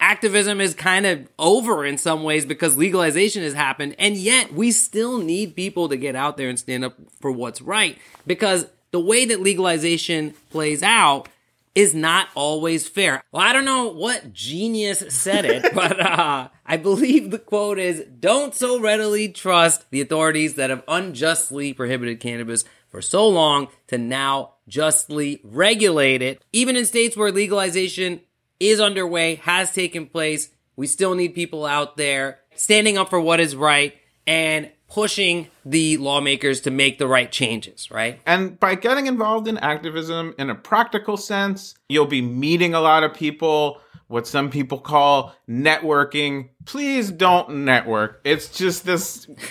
activism 0.00 0.60
is 0.60 0.74
kind 0.74 1.06
of 1.06 1.28
over 1.38 1.84
in 1.84 1.98
some 1.98 2.24
ways 2.24 2.44
because 2.44 2.76
legalization 2.76 3.42
has 3.42 3.54
happened, 3.54 3.94
and 3.98 4.16
yet 4.16 4.52
we 4.52 4.72
still 4.72 5.18
need 5.18 5.54
people 5.54 5.88
to 5.88 5.96
get 5.96 6.16
out 6.16 6.36
there 6.36 6.48
and 6.48 6.58
stand 6.58 6.84
up 6.84 6.94
for 7.20 7.30
what's 7.30 7.60
right 7.62 7.98
because 8.26 8.66
the 8.90 9.00
way 9.00 9.24
that 9.26 9.40
legalization 9.40 10.34
plays 10.50 10.82
out 10.82 11.28
is 11.74 11.94
not 11.94 12.28
always 12.34 12.88
fair. 12.88 13.22
Well, 13.32 13.42
I 13.42 13.52
don't 13.52 13.64
know 13.64 13.88
what 13.88 14.32
genius 14.32 15.02
said 15.08 15.44
it, 15.44 15.66
but 15.74 16.00
uh, 16.00 16.48
I 16.64 16.76
believe 16.76 17.30
the 17.30 17.38
quote 17.38 17.78
is 17.78 18.04
Don't 18.20 18.54
so 18.54 18.80
readily 18.80 19.28
trust 19.28 19.90
the 19.90 20.00
authorities 20.00 20.54
that 20.54 20.70
have 20.70 20.84
unjustly 20.86 21.72
prohibited 21.72 22.20
cannabis 22.20 22.64
for 22.88 23.02
so 23.02 23.28
long 23.28 23.68
to 23.88 23.98
now 23.98 24.53
justly 24.68 25.40
regulate 25.44 26.22
it. 26.22 26.42
Even 26.52 26.76
in 26.76 26.86
states 26.86 27.16
where 27.16 27.30
legalization 27.32 28.20
is 28.60 28.80
underway, 28.80 29.36
has 29.36 29.72
taken 29.72 30.06
place, 30.06 30.50
we 30.76 30.86
still 30.86 31.14
need 31.14 31.34
people 31.34 31.66
out 31.66 31.96
there 31.96 32.40
standing 32.54 32.98
up 32.98 33.10
for 33.10 33.20
what 33.20 33.40
is 33.40 33.54
right 33.54 33.94
and 34.26 34.70
pushing 34.88 35.48
the 35.64 35.96
lawmakers 35.96 36.60
to 36.62 36.70
make 36.70 36.98
the 36.98 37.06
right 37.06 37.30
changes, 37.32 37.90
right? 37.90 38.20
And 38.26 38.58
by 38.60 38.76
getting 38.76 39.06
involved 39.06 39.48
in 39.48 39.58
activism 39.58 40.34
in 40.38 40.50
a 40.50 40.54
practical 40.54 41.16
sense, 41.16 41.74
you'll 41.88 42.06
be 42.06 42.22
meeting 42.22 42.74
a 42.74 42.80
lot 42.80 43.02
of 43.02 43.12
people, 43.12 43.80
what 44.06 44.26
some 44.26 44.50
people 44.50 44.78
call 44.78 45.34
networking. 45.48 46.50
Please 46.64 47.10
don't 47.10 47.64
network. 47.64 48.20
It's 48.24 48.48
just 48.48 48.86
this, 48.86 49.26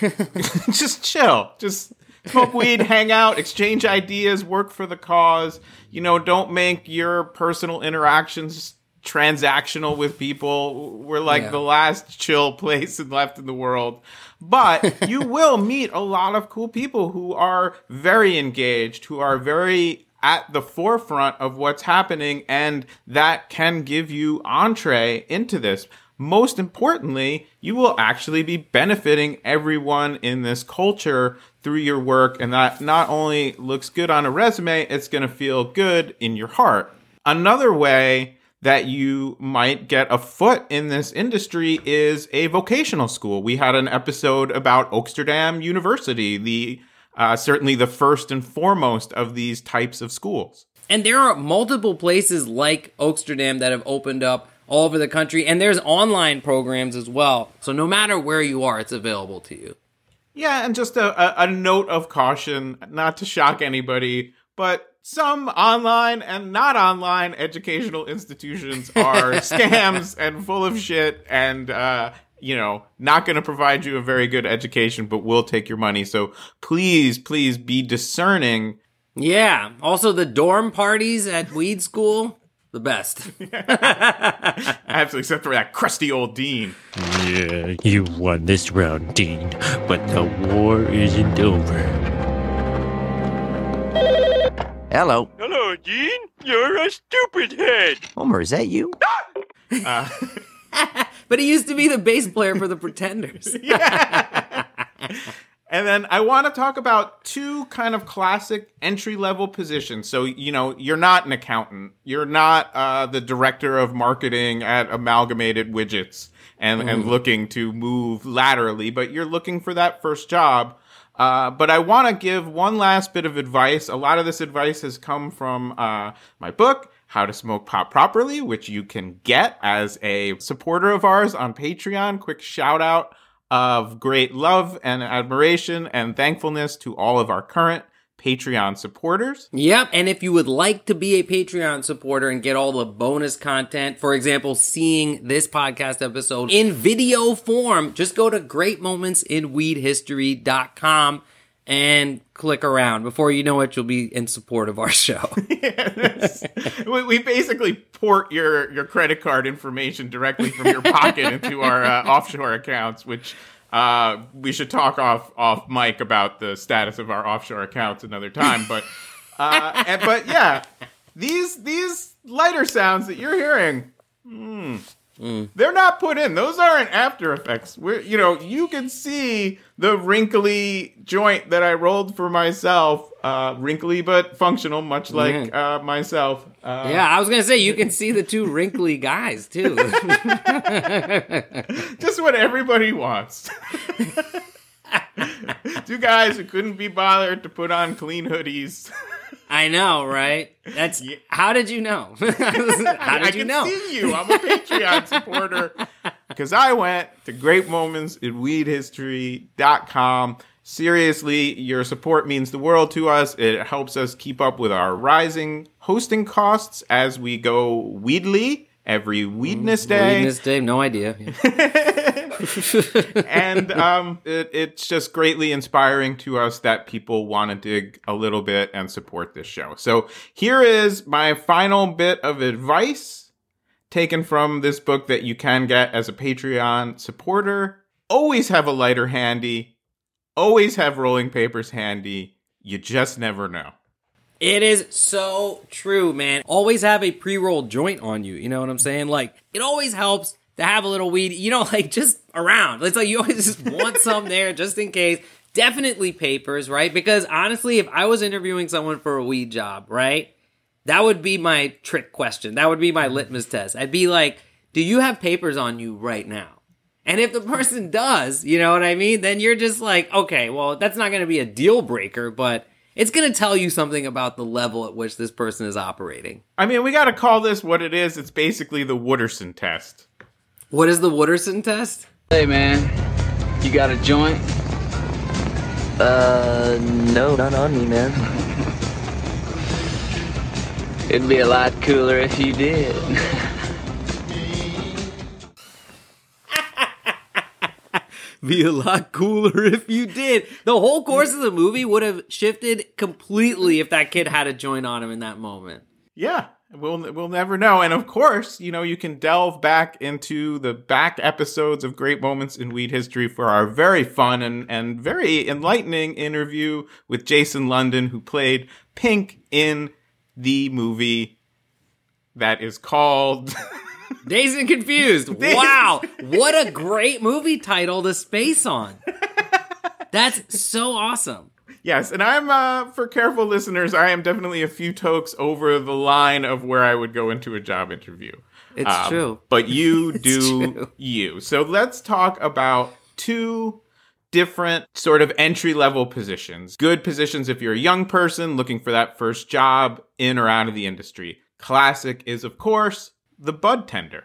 just 0.70 1.04
chill. 1.04 1.52
Just 1.58 1.92
smoke 2.26 2.54
weed, 2.54 2.80
hang 2.82 3.12
out, 3.12 3.38
exchange 3.38 3.84
ideas, 3.84 4.44
work 4.44 4.70
for 4.70 4.86
the 4.86 4.96
cause. 4.96 5.60
You 5.90 6.00
know, 6.00 6.18
don't 6.18 6.52
make 6.52 6.88
your 6.88 7.24
personal 7.24 7.80
interactions 7.82 8.74
transactional 9.04 9.96
with 9.96 10.18
people. 10.18 10.98
We're 10.98 11.20
like 11.20 11.42
Yeah. 11.44 11.50
the 11.50 11.60
last 11.60 12.18
chill 12.18 12.52
place 12.52 12.98
left 13.10 13.38
in 13.38 13.46
the 13.46 13.54
world. 13.54 14.00
But 14.40 15.08
you 15.08 15.20
will 15.28 15.56
meet 15.58 15.90
a 15.92 16.00
lot 16.00 16.34
of 16.34 16.48
cool 16.48 16.68
people 16.68 17.10
who 17.10 17.32
are 17.34 17.76
very 17.88 18.38
engaged, 18.38 19.04
who 19.06 19.18
are 19.20 19.36
very 19.38 20.06
at 20.22 20.50
the 20.54 20.62
forefront 20.62 21.36
of 21.38 21.58
what's 21.58 21.82
happening, 21.82 22.44
and 22.48 22.86
that 23.06 23.50
can 23.50 23.82
give 23.82 24.10
you 24.10 24.40
entree 24.46 25.26
into 25.28 25.58
this. 25.58 25.86
Most 26.16 26.58
importantly, 26.58 27.46
you 27.60 27.74
will 27.74 27.94
actually 27.98 28.42
be 28.42 28.56
benefiting 28.56 29.36
everyone 29.44 30.16
in 30.22 30.40
this 30.40 30.62
culture 30.62 31.36
through 31.64 31.78
your 31.78 31.98
work, 31.98 32.36
and 32.40 32.52
that 32.52 32.80
not 32.80 33.08
only 33.08 33.54
looks 33.54 33.88
good 33.88 34.10
on 34.10 34.26
a 34.26 34.30
resume, 34.30 34.82
it's 34.82 35.08
going 35.08 35.22
to 35.22 35.28
feel 35.28 35.64
good 35.64 36.14
in 36.20 36.36
your 36.36 36.46
heart. 36.46 36.94
Another 37.26 37.72
way 37.72 38.36
that 38.62 38.86
you 38.86 39.36
might 39.40 39.88
get 39.88 40.06
a 40.10 40.18
foot 40.18 40.64
in 40.70 40.88
this 40.88 41.10
industry 41.12 41.80
is 41.84 42.28
a 42.32 42.46
vocational 42.46 43.08
school. 43.08 43.42
We 43.42 43.56
had 43.56 43.74
an 43.74 43.88
episode 43.88 44.50
about 44.52 44.90
Oaksterdam 44.92 45.62
University, 45.62 46.36
the 46.36 46.80
uh, 47.16 47.36
certainly 47.36 47.74
the 47.74 47.86
first 47.86 48.30
and 48.30 48.44
foremost 48.44 49.12
of 49.12 49.34
these 49.34 49.60
types 49.60 50.00
of 50.00 50.10
schools. 50.12 50.66
And 50.88 51.04
there 51.04 51.18
are 51.18 51.36
multiple 51.36 51.94
places 51.94 52.46
like 52.46 52.96
Oaksterdam 52.98 53.58
that 53.60 53.72
have 53.72 53.82
opened 53.86 54.22
up 54.22 54.50
all 54.66 54.84
over 54.84 54.98
the 54.98 55.08
country, 55.08 55.46
and 55.46 55.60
there's 55.60 55.78
online 55.80 56.40
programs 56.40 56.96
as 56.96 57.08
well. 57.08 57.52
So 57.60 57.72
no 57.72 57.86
matter 57.86 58.18
where 58.18 58.42
you 58.42 58.64
are, 58.64 58.80
it's 58.80 58.92
available 58.92 59.40
to 59.42 59.58
you. 59.58 59.76
Yeah, 60.34 60.64
and 60.64 60.74
just 60.74 60.96
a, 60.96 61.42
a, 61.42 61.44
a 61.44 61.46
note 61.50 61.88
of 61.88 62.08
caution, 62.08 62.78
not 62.90 63.16
to 63.18 63.24
shock 63.24 63.62
anybody, 63.62 64.34
but 64.56 64.94
some 65.06 65.48
online 65.48 66.22
and 66.22 66.50
not 66.50 66.76
online 66.76 67.34
educational 67.34 68.06
institutions 68.06 68.90
are 68.96 69.32
scams 69.32 70.16
and 70.18 70.44
full 70.44 70.64
of 70.64 70.78
shit 70.78 71.22
and 71.28 71.68
uh 71.68 72.10
you 72.40 72.56
know 72.56 72.82
not 72.98 73.26
going 73.26 73.36
to 73.36 73.42
provide 73.42 73.84
you 73.84 73.98
a 73.98 74.02
very 74.02 74.26
good 74.26 74.46
education 74.46 75.04
but 75.06 75.18
will 75.18 75.42
take 75.44 75.68
your 75.68 75.76
money. 75.76 76.04
So 76.04 76.32
please 76.62 77.18
please 77.18 77.58
be 77.58 77.82
discerning. 77.82 78.78
Yeah. 79.14 79.72
Also, 79.80 80.10
the 80.10 80.26
dorm 80.26 80.72
parties 80.72 81.26
at 81.26 81.52
weed 81.52 81.82
school, 81.82 82.38
the 82.74 82.80
best. 82.80 83.30
absolutely 84.88 85.20
except 85.20 85.44
for 85.44 85.54
that 85.54 85.72
crusty 85.72 86.12
old 86.12 86.34
dean 86.34 86.74
Yeah, 87.24 87.76
you 87.82 88.04
won 88.18 88.44
this 88.44 88.72
round, 88.72 89.14
Dean, 89.14 89.48
but 89.88 90.06
the 90.08 90.24
war 90.48 90.82
isn't 90.82 91.38
over. 91.38 91.78
Hello. 94.90 95.30
Hello, 95.38 95.76
Dean. 95.76 96.20
You're 96.44 96.86
a 96.86 96.90
stupid 96.90 97.52
head. 97.52 97.98
Homer, 98.16 98.40
is 98.40 98.50
that 98.50 98.68
you? 98.68 98.92
Ah! 99.02 100.18
Uh, 100.72 101.04
but 101.28 101.38
he 101.38 101.48
used 101.48 101.68
to 101.68 101.74
be 101.74 101.88
the 101.88 101.98
bass 101.98 102.28
player 102.28 102.56
for 102.56 102.68
the 102.68 102.76
Pretenders. 102.76 103.56
And 105.70 105.86
then 105.86 106.06
I 106.10 106.20
want 106.20 106.46
to 106.46 106.52
talk 106.52 106.76
about 106.76 107.24
two 107.24 107.64
kind 107.66 107.94
of 107.94 108.04
classic 108.04 108.74
entry 108.82 109.16
level 109.16 109.48
positions. 109.48 110.08
So, 110.08 110.24
you 110.24 110.52
know, 110.52 110.76
you're 110.76 110.96
not 110.96 111.24
an 111.24 111.32
accountant. 111.32 111.92
You're 112.04 112.26
not 112.26 112.70
uh, 112.74 113.06
the 113.06 113.20
director 113.20 113.78
of 113.78 113.94
marketing 113.94 114.62
at 114.62 114.90
Amalgamated 114.90 115.72
Widgets 115.72 116.28
and, 116.58 116.88
and 116.88 117.06
looking 117.06 117.48
to 117.48 117.72
move 117.72 118.26
laterally, 118.26 118.90
but 118.90 119.10
you're 119.10 119.24
looking 119.24 119.58
for 119.58 119.72
that 119.74 120.02
first 120.02 120.28
job. 120.28 120.76
Uh, 121.16 121.50
but 121.50 121.70
I 121.70 121.78
want 121.78 122.08
to 122.08 122.14
give 122.14 122.46
one 122.46 122.76
last 122.76 123.14
bit 123.14 123.24
of 123.24 123.36
advice. 123.36 123.88
A 123.88 123.96
lot 123.96 124.18
of 124.18 124.26
this 124.26 124.40
advice 124.40 124.82
has 124.82 124.98
come 124.98 125.30
from 125.30 125.72
uh, 125.78 126.12
my 126.40 126.50
book, 126.50 126.92
How 127.06 127.24
to 127.24 127.32
Smoke 127.32 127.66
Pot 127.66 127.90
Properly, 127.90 128.40
which 128.40 128.68
you 128.68 128.82
can 128.82 129.20
get 129.22 129.58
as 129.62 129.98
a 130.02 130.38
supporter 130.40 130.90
of 130.90 131.04
ours 131.04 131.34
on 131.34 131.54
Patreon. 131.54 132.20
Quick 132.20 132.42
shout 132.42 132.82
out 132.82 133.14
of 133.54 134.00
great 134.00 134.34
love 134.34 134.80
and 134.82 135.00
admiration 135.00 135.86
and 135.92 136.16
thankfulness 136.16 136.74
to 136.74 136.96
all 136.96 137.20
of 137.20 137.30
our 137.30 137.40
current 137.40 137.84
Patreon 138.18 138.76
supporters. 138.76 139.48
Yep. 139.52 139.90
And 139.92 140.08
if 140.08 140.24
you 140.24 140.32
would 140.32 140.48
like 140.48 140.86
to 140.86 140.94
be 140.94 141.14
a 141.14 141.22
Patreon 141.22 141.84
supporter 141.84 142.28
and 142.28 142.42
get 142.42 142.56
all 142.56 142.72
the 142.72 142.84
bonus 142.84 143.36
content, 143.36 144.00
for 144.00 144.12
example, 144.12 144.56
seeing 144.56 145.28
this 145.28 145.46
podcast 145.46 146.02
episode 146.02 146.50
in 146.50 146.72
video 146.72 147.36
form, 147.36 147.94
just 147.94 148.16
go 148.16 148.28
to 148.28 148.40
greatmomentsinweedhistory.com 148.40 151.22
and 151.66 152.20
click 152.34 152.62
around. 152.64 153.02
Before 153.02 153.30
you 153.30 153.42
know 153.42 153.60
it, 153.60 153.74
you'll 153.74 153.84
be 153.84 154.14
in 154.14 154.26
support 154.26 154.68
of 154.68 154.78
our 154.78 154.90
show. 154.90 155.28
Yes. 155.64 156.44
we, 156.86 157.02
we 157.04 157.18
basically 157.18 157.74
port 157.74 158.30
your, 158.30 158.70
your 158.72 158.84
credit 158.84 159.20
card 159.20 159.46
information 159.46 160.10
directly 160.10 160.50
from 160.50 160.66
your 160.66 160.82
pocket 160.82 161.32
into 161.32 161.62
our 161.62 161.82
uh, 161.84 162.04
offshore 162.04 162.52
accounts, 162.52 163.06
which 163.06 163.34
uh, 163.72 164.22
we 164.34 164.52
should 164.52 164.70
talk 164.70 164.98
off 164.98 165.30
off 165.36 165.68
mic 165.68 166.00
about 166.00 166.40
the 166.40 166.56
status 166.56 166.98
of 166.98 167.10
our 167.10 167.26
offshore 167.26 167.62
accounts 167.62 168.04
another 168.04 168.30
time. 168.30 168.66
But 168.68 168.84
uh, 169.38 169.84
and, 169.86 170.02
but 170.02 170.26
yeah, 170.26 170.64
these 171.16 171.62
these 171.62 172.14
lighter 172.24 172.64
sounds 172.64 173.06
that 173.06 173.16
you're 173.16 173.34
hearing. 173.34 173.92
Hmm, 175.18 175.44
They're 175.54 175.72
not 175.72 176.00
put 176.00 176.18
in. 176.18 176.34
Those 176.34 176.58
aren't 176.58 176.90
After 176.90 177.32
Effects. 177.32 177.76
We're, 177.78 178.00
you 178.00 178.16
know, 178.16 178.40
you 178.40 178.68
can 178.68 178.88
see 178.88 179.58
the 179.78 179.96
wrinkly 179.98 180.94
joint 181.04 181.50
that 181.50 181.62
I 181.62 181.74
rolled 181.74 182.16
for 182.16 182.28
myself. 182.30 183.10
Uh, 183.22 183.56
wrinkly 183.58 184.02
but 184.02 184.36
functional, 184.36 184.82
much 184.82 185.10
like 185.10 185.34
Mhm. 185.34 185.54
uh, 185.54 185.82
myself. 185.82 186.44
Uh, 186.62 186.88
yeah, 186.92 187.08
I 187.08 187.18
was 187.20 187.30
going 187.30 187.40
to 187.40 187.46
say, 187.48 187.56
you 187.56 187.72
can 187.72 187.90
see 187.90 188.12
the 188.12 188.22
two 188.22 188.44
wrinkly 188.46 188.98
guys, 188.98 189.48
too. 189.48 189.74
just 191.98 192.20
what 192.20 192.34
everybody 192.34 192.92
wants. 192.92 193.48
Two 195.86 195.98
guys 195.98 196.36
who 196.36 196.44
couldn't 196.44 196.74
be 196.74 196.88
bothered 196.88 197.42
to 197.42 197.48
put 197.48 197.70
on 197.70 197.94
clean 197.96 198.26
hoodies. 198.26 198.90
I 199.54 199.68
know, 199.68 200.04
right? 200.04 200.50
That's 200.66 201.00
how 201.28 201.52
did 201.52 201.70
you 201.70 201.80
know? 201.80 202.16
how 202.18 202.26
did 202.26 202.42
I 202.42 203.26
you 203.26 203.32
can 203.32 203.46
know? 203.46 203.64
see 203.64 203.96
you. 203.96 204.12
I'm 204.12 204.28
a 204.28 204.36
Patreon 204.36 205.06
supporter 205.06 205.72
because 206.26 206.52
I 206.52 206.72
went 206.72 207.08
to 207.26 207.32
Great 207.32 207.68
Moments 207.68 208.16
in 208.16 208.34
weedhistory.com. 208.34 210.38
Seriously, 210.64 211.60
your 211.60 211.84
support 211.84 212.26
means 212.26 212.50
the 212.50 212.58
world 212.58 212.90
to 212.92 213.08
us. 213.08 213.36
It 213.38 213.64
helps 213.64 213.96
us 213.96 214.16
keep 214.16 214.40
up 214.40 214.58
with 214.58 214.72
our 214.72 214.96
rising 214.96 215.68
hosting 215.78 216.24
costs 216.24 216.82
as 216.90 217.20
we 217.20 217.38
go 217.38 217.76
weedly 217.76 218.68
every 218.84 219.24
Weednesday. 219.24 220.24
This, 220.24 220.40
Dave, 220.40 220.64
no 220.64 220.80
idea. 220.80 221.16
and 223.26 223.72
um, 223.72 224.20
it, 224.24 224.50
it's 224.52 224.86
just 224.86 225.12
greatly 225.12 225.52
inspiring 225.52 226.16
to 226.18 226.38
us 226.38 226.60
that 226.60 226.86
people 226.86 227.26
want 227.26 227.50
to 227.50 227.54
dig 227.54 228.00
a 228.06 228.14
little 228.14 228.42
bit 228.42 228.70
and 228.74 228.90
support 228.90 229.34
this 229.34 229.46
show. 229.46 229.74
So 229.76 230.08
here 230.32 230.62
is 230.62 231.06
my 231.06 231.34
final 231.34 231.88
bit 231.88 232.20
of 232.20 232.42
advice 232.42 233.32
taken 233.90 234.24
from 234.24 234.60
this 234.60 234.80
book 234.80 235.06
that 235.06 235.22
you 235.22 235.34
can 235.34 235.66
get 235.66 235.94
as 235.94 236.08
a 236.08 236.12
Patreon 236.12 236.98
supporter. 236.98 237.84
Always 238.10 238.48
have 238.48 238.66
a 238.66 238.72
lighter 238.72 239.06
handy. 239.06 239.76
Always 240.36 240.76
have 240.76 240.98
rolling 240.98 241.30
papers 241.30 241.70
handy. 241.70 242.36
You 242.60 242.78
just 242.78 243.18
never 243.18 243.48
know. 243.48 243.70
It 244.40 244.62
is 244.62 244.86
so 244.90 245.64
true, 245.70 246.12
man. 246.12 246.42
Always 246.44 246.82
have 246.82 247.04
a 247.04 247.12
pre-rolled 247.12 247.70
joint 247.70 248.00
on 248.00 248.24
you. 248.24 248.34
You 248.34 248.48
know 248.48 248.60
what 248.60 248.68
I'm 248.68 248.78
saying? 248.78 249.06
Like, 249.06 249.34
it 249.52 249.62
always 249.62 249.94
helps 249.94 250.36
to 250.56 250.64
have 250.64 250.84
a 250.84 250.88
little 250.88 251.10
weed, 251.10 251.32
you 251.32 251.50
know, 251.50 251.62
like 251.72 251.90
just 251.90 252.18
around. 252.34 252.82
It's 252.82 252.96
like 252.96 253.08
you 253.08 253.18
always 253.18 253.44
just 253.44 253.62
want 253.64 253.98
some 253.98 254.28
there 254.28 254.52
just 254.52 254.78
in 254.78 254.92
case. 254.92 255.24
Definitely 255.52 256.10
papers, 256.10 256.68
right? 256.68 256.92
Because 256.92 257.24
honestly, 257.26 257.78
if 257.78 257.88
I 257.88 258.06
was 258.06 258.22
interviewing 258.22 258.68
someone 258.68 258.98
for 258.98 259.16
a 259.16 259.24
weed 259.24 259.52
job, 259.52 259.86
right? 259.88 260.34
That 260.86 261.04
would 261.04 261.22
be 261.22 261.38
my 261.38 261.68
trick 261.82 262.12
question. 262.12 262.56
That 262.56 262.68
would 262.68 262.80
be 262.80 262.92
my 262.92 263.06
mm-hmm. 263.06 263.14
litmus 263.14 263.46
test. 263.46 263.76
I'd 263.76 263.92
be 263.92 264.08
like, 264.08 264.38
do 264.72 264.82
you 264.82 264.98
have 264.98 265.20
papers 265.20 265.56
on 265.56 265.78
you 265.78 265.94
right 265.94 266.26
now? 266.26 266.60
And 267.06 267.20
if 267.20 267.32
the 267.32 267.40
person 267.40 267.90
does, 267.90 268.44
you 268.44 268.58
know 268.58 268.72
what 268.72 268.82
I 268.82 268.94
mean? 268.94 269.20
Then 269.20 269.38
you're 269.38 269.56
just 269.56 269.80
like, 269.80 270.12
okay, 270.12 270.50
well, 270.50 270.76
that's 270.76 270.96
not 270.96 271.10
going 271.10 271.20
to 271.20 271.26
be 271.26 271.38
a 271.38 271.46
deal 271.46 271.82
breaker, 271.82 272.30
but 272.30 272.66
it's 272.94 273.10
going 273.10 273.30
to 273.30 273.38
tell 273.38 273.56
you 273.56 273.70
something 273.70 274.06
about 274.06 274.36
the 274.36 274.44
level 274.44 274.86
at 274.86 274.96
which 274.96 275.16
this 275.16 275.30
person 275.30 275.66
is 275.66 275.76
operating. 275.76 276.42
I 276.56 276.66
mean, 276.66 276.82
we 276.82 276.92
got 276.92 277.04
to 277.04 277.12
call 277.12 277.40
this 277.40 277.62
what 277.62 277.82
it 277.82 277.92
is. 277.92 278.16
It's 278.16 278.30
basically 278.30 278.84
the 278.84 278.96
Wooderson 278.96 279.54
test. 279.54 280.06
What 280.74 280.88
is 280.88 280.98
the 280.98 281.08
Wooderson 281.08 281.62
test? 281.62 282.08
Hey 282.30 282.46
man, 282.46 282.80
you 283.62 283.70
got 283.70 283.90
a 283.90 283.96
joint? 283.98 284.40
Uh, 286.00 286.80
no, 287.12 287.36
not 287.36 287.54
on 287.54 287.78
me, 287.78 287.86
man. 287.86 288.10
It'd 291.08 291.28
be 291.28 291.38
a 291.38 291.46
lot 291.46 291.80
cooler 291.80 292.18
if 292.18 292.40
you 292.40 292.52
did. 292.52 292.96
Be 298.44 298.64
a 298.64 298.72
lot 298.72 299.12
cooler 299.12 299.64
if 299.64 299.88
you 299.88 300.06
did. 300.06 300.48
The 300.64 300.72
whole 300.72 301.04
course 301.04 301.32
of 301.32 301.40
the 301.40 301.52
movie 301.52 301.84
would 301.84 302.02
have 302.02 302.22
shifted 302.28 302.96
completely 302.96 303.78
if 303.78 303.90
that 303.90 304.10
kid 304.10 304.26
had 304.26 304.48
a 304.48 304.52
joint 304.52 304.86
on 304.86 305.04
him 305.04 305.12
in 305.12 305.20
that 305.20 305.38
moment. 305.38 305.84
Yeah, 306.16 306.46
we'll 306.76 307.12
we'll 307.12 307.28
never 307.28 307.56
know. 307.56 307.82
And 307.82 307.92
of 307.92 308.06
course, 308.06 308.60
you 308.60 308.72
know, 308.72 308.82
you 308.82 308.96
can 308.96 309.18
delve 309.18 309.60
back 309.60 309.96
into 310.00 310.58
the 310.58 310.74
back 310.74 311.18
episodes 311.22 311.84
of 311.84 311.96
Great 311.96 312.20
Moments 312.20 312.56
in 312.56 312.70
Weed 312.72 312.90
History 312.90 313.28
for 313.28 313.46
our 313.46 313.66
very 313.66 314.04
fun 314.04 314.42
and 314.42 314.70
and 314.70 315.00
very 315.00 315.48
enlightening 315.48 316.14
interview 316.14 316.86
with 317.08 317.24
Jason 317.24 317.68
London, 317.68 318.08
who 318.08 318.20
played 318.20 318.68
Pink 318.94 319.40
in 319.50 319.90
the 320.36 320.68
movie 320.70 321.38
that 322.36 322.60
is 322.60 322.78
called. 322.78 323.54
Dazed 324.26 324.58
and 324.58 324.68
Confused. 324.68 325.28
Wow. 325.28 326.00
What 326.20 326.66
a 326.66 326.70
great 326.70 327.22
movie 327.22 327.58
title 327.58 328.02
to 328.04 328.14
space 328.14 328.64
on. 328.64 328.96
That's 330.12 330.60
so 330.60 330.92
awesome. 330.92 331.50
Yes, 331.84 332.10
and 332.10 332.22
I'm 332.22 332.48
uh, 332.48 332.90
for 332.92 333.06
careful 333.06 333.44
listeners. 333.44 333.92
I 333.92 334.08
am 334.08 334.22
definitely 334.22 334.62
a 334.62 334.68
few 334.68 334.92
tokes 334.94 335.34
over 335.38 335.78
the 335.78 335.92
line 335.92 336.44
of 336.46 336.64
where 336.64 336.82
I 336.82 336.94
would 336.94 337.12
go 337.12 337.28
into 337.30 337.54
a 337.54 337.60
job 337.60 337.92
interview. 337.92 338.32
It's 338.74 338.88
Um, 338.90 339.08
true. 339.10 339.40
But 339.50 339.68
you 339.68 340.12
do 340.18 340.72
true. 340.72 340.92
you. 340.96 341.40
So 341.40 341.60
let's 341.60 342.00
talk 342.00 342.40
about 342.40 342.94
two 343.16 343.82
different 344.30 344.86
sort 344.94 345.20
of 345.20 345.30
entry 345.36 345.74
level 345.74 346.06
positions. 346.06 346.76
Good 346.78 347.04
positions 347.04 347.50
if 347.50 347.60
you're 347.60 347.74
a 347.74 347.78
young 347.78 348.06
person 348.06 348.56
looking 348.56 348.80
for 348.80 348.90
that 348.90 349.18
first 349.18 349.50
job 349.50 350.02
in 350.16 350.38
or 350.38 350.48
out 350.48 350.68
of 350.68 350.74
the 350.74 350.86
industry. 350.86 351.38
Classic 351.58 352.22
is, 352.24 352.44
of 352.44 352.56
course, 352.56 353.10
the 353.38 353.52
bud 353.52 353.86
tender. 353.86 354.24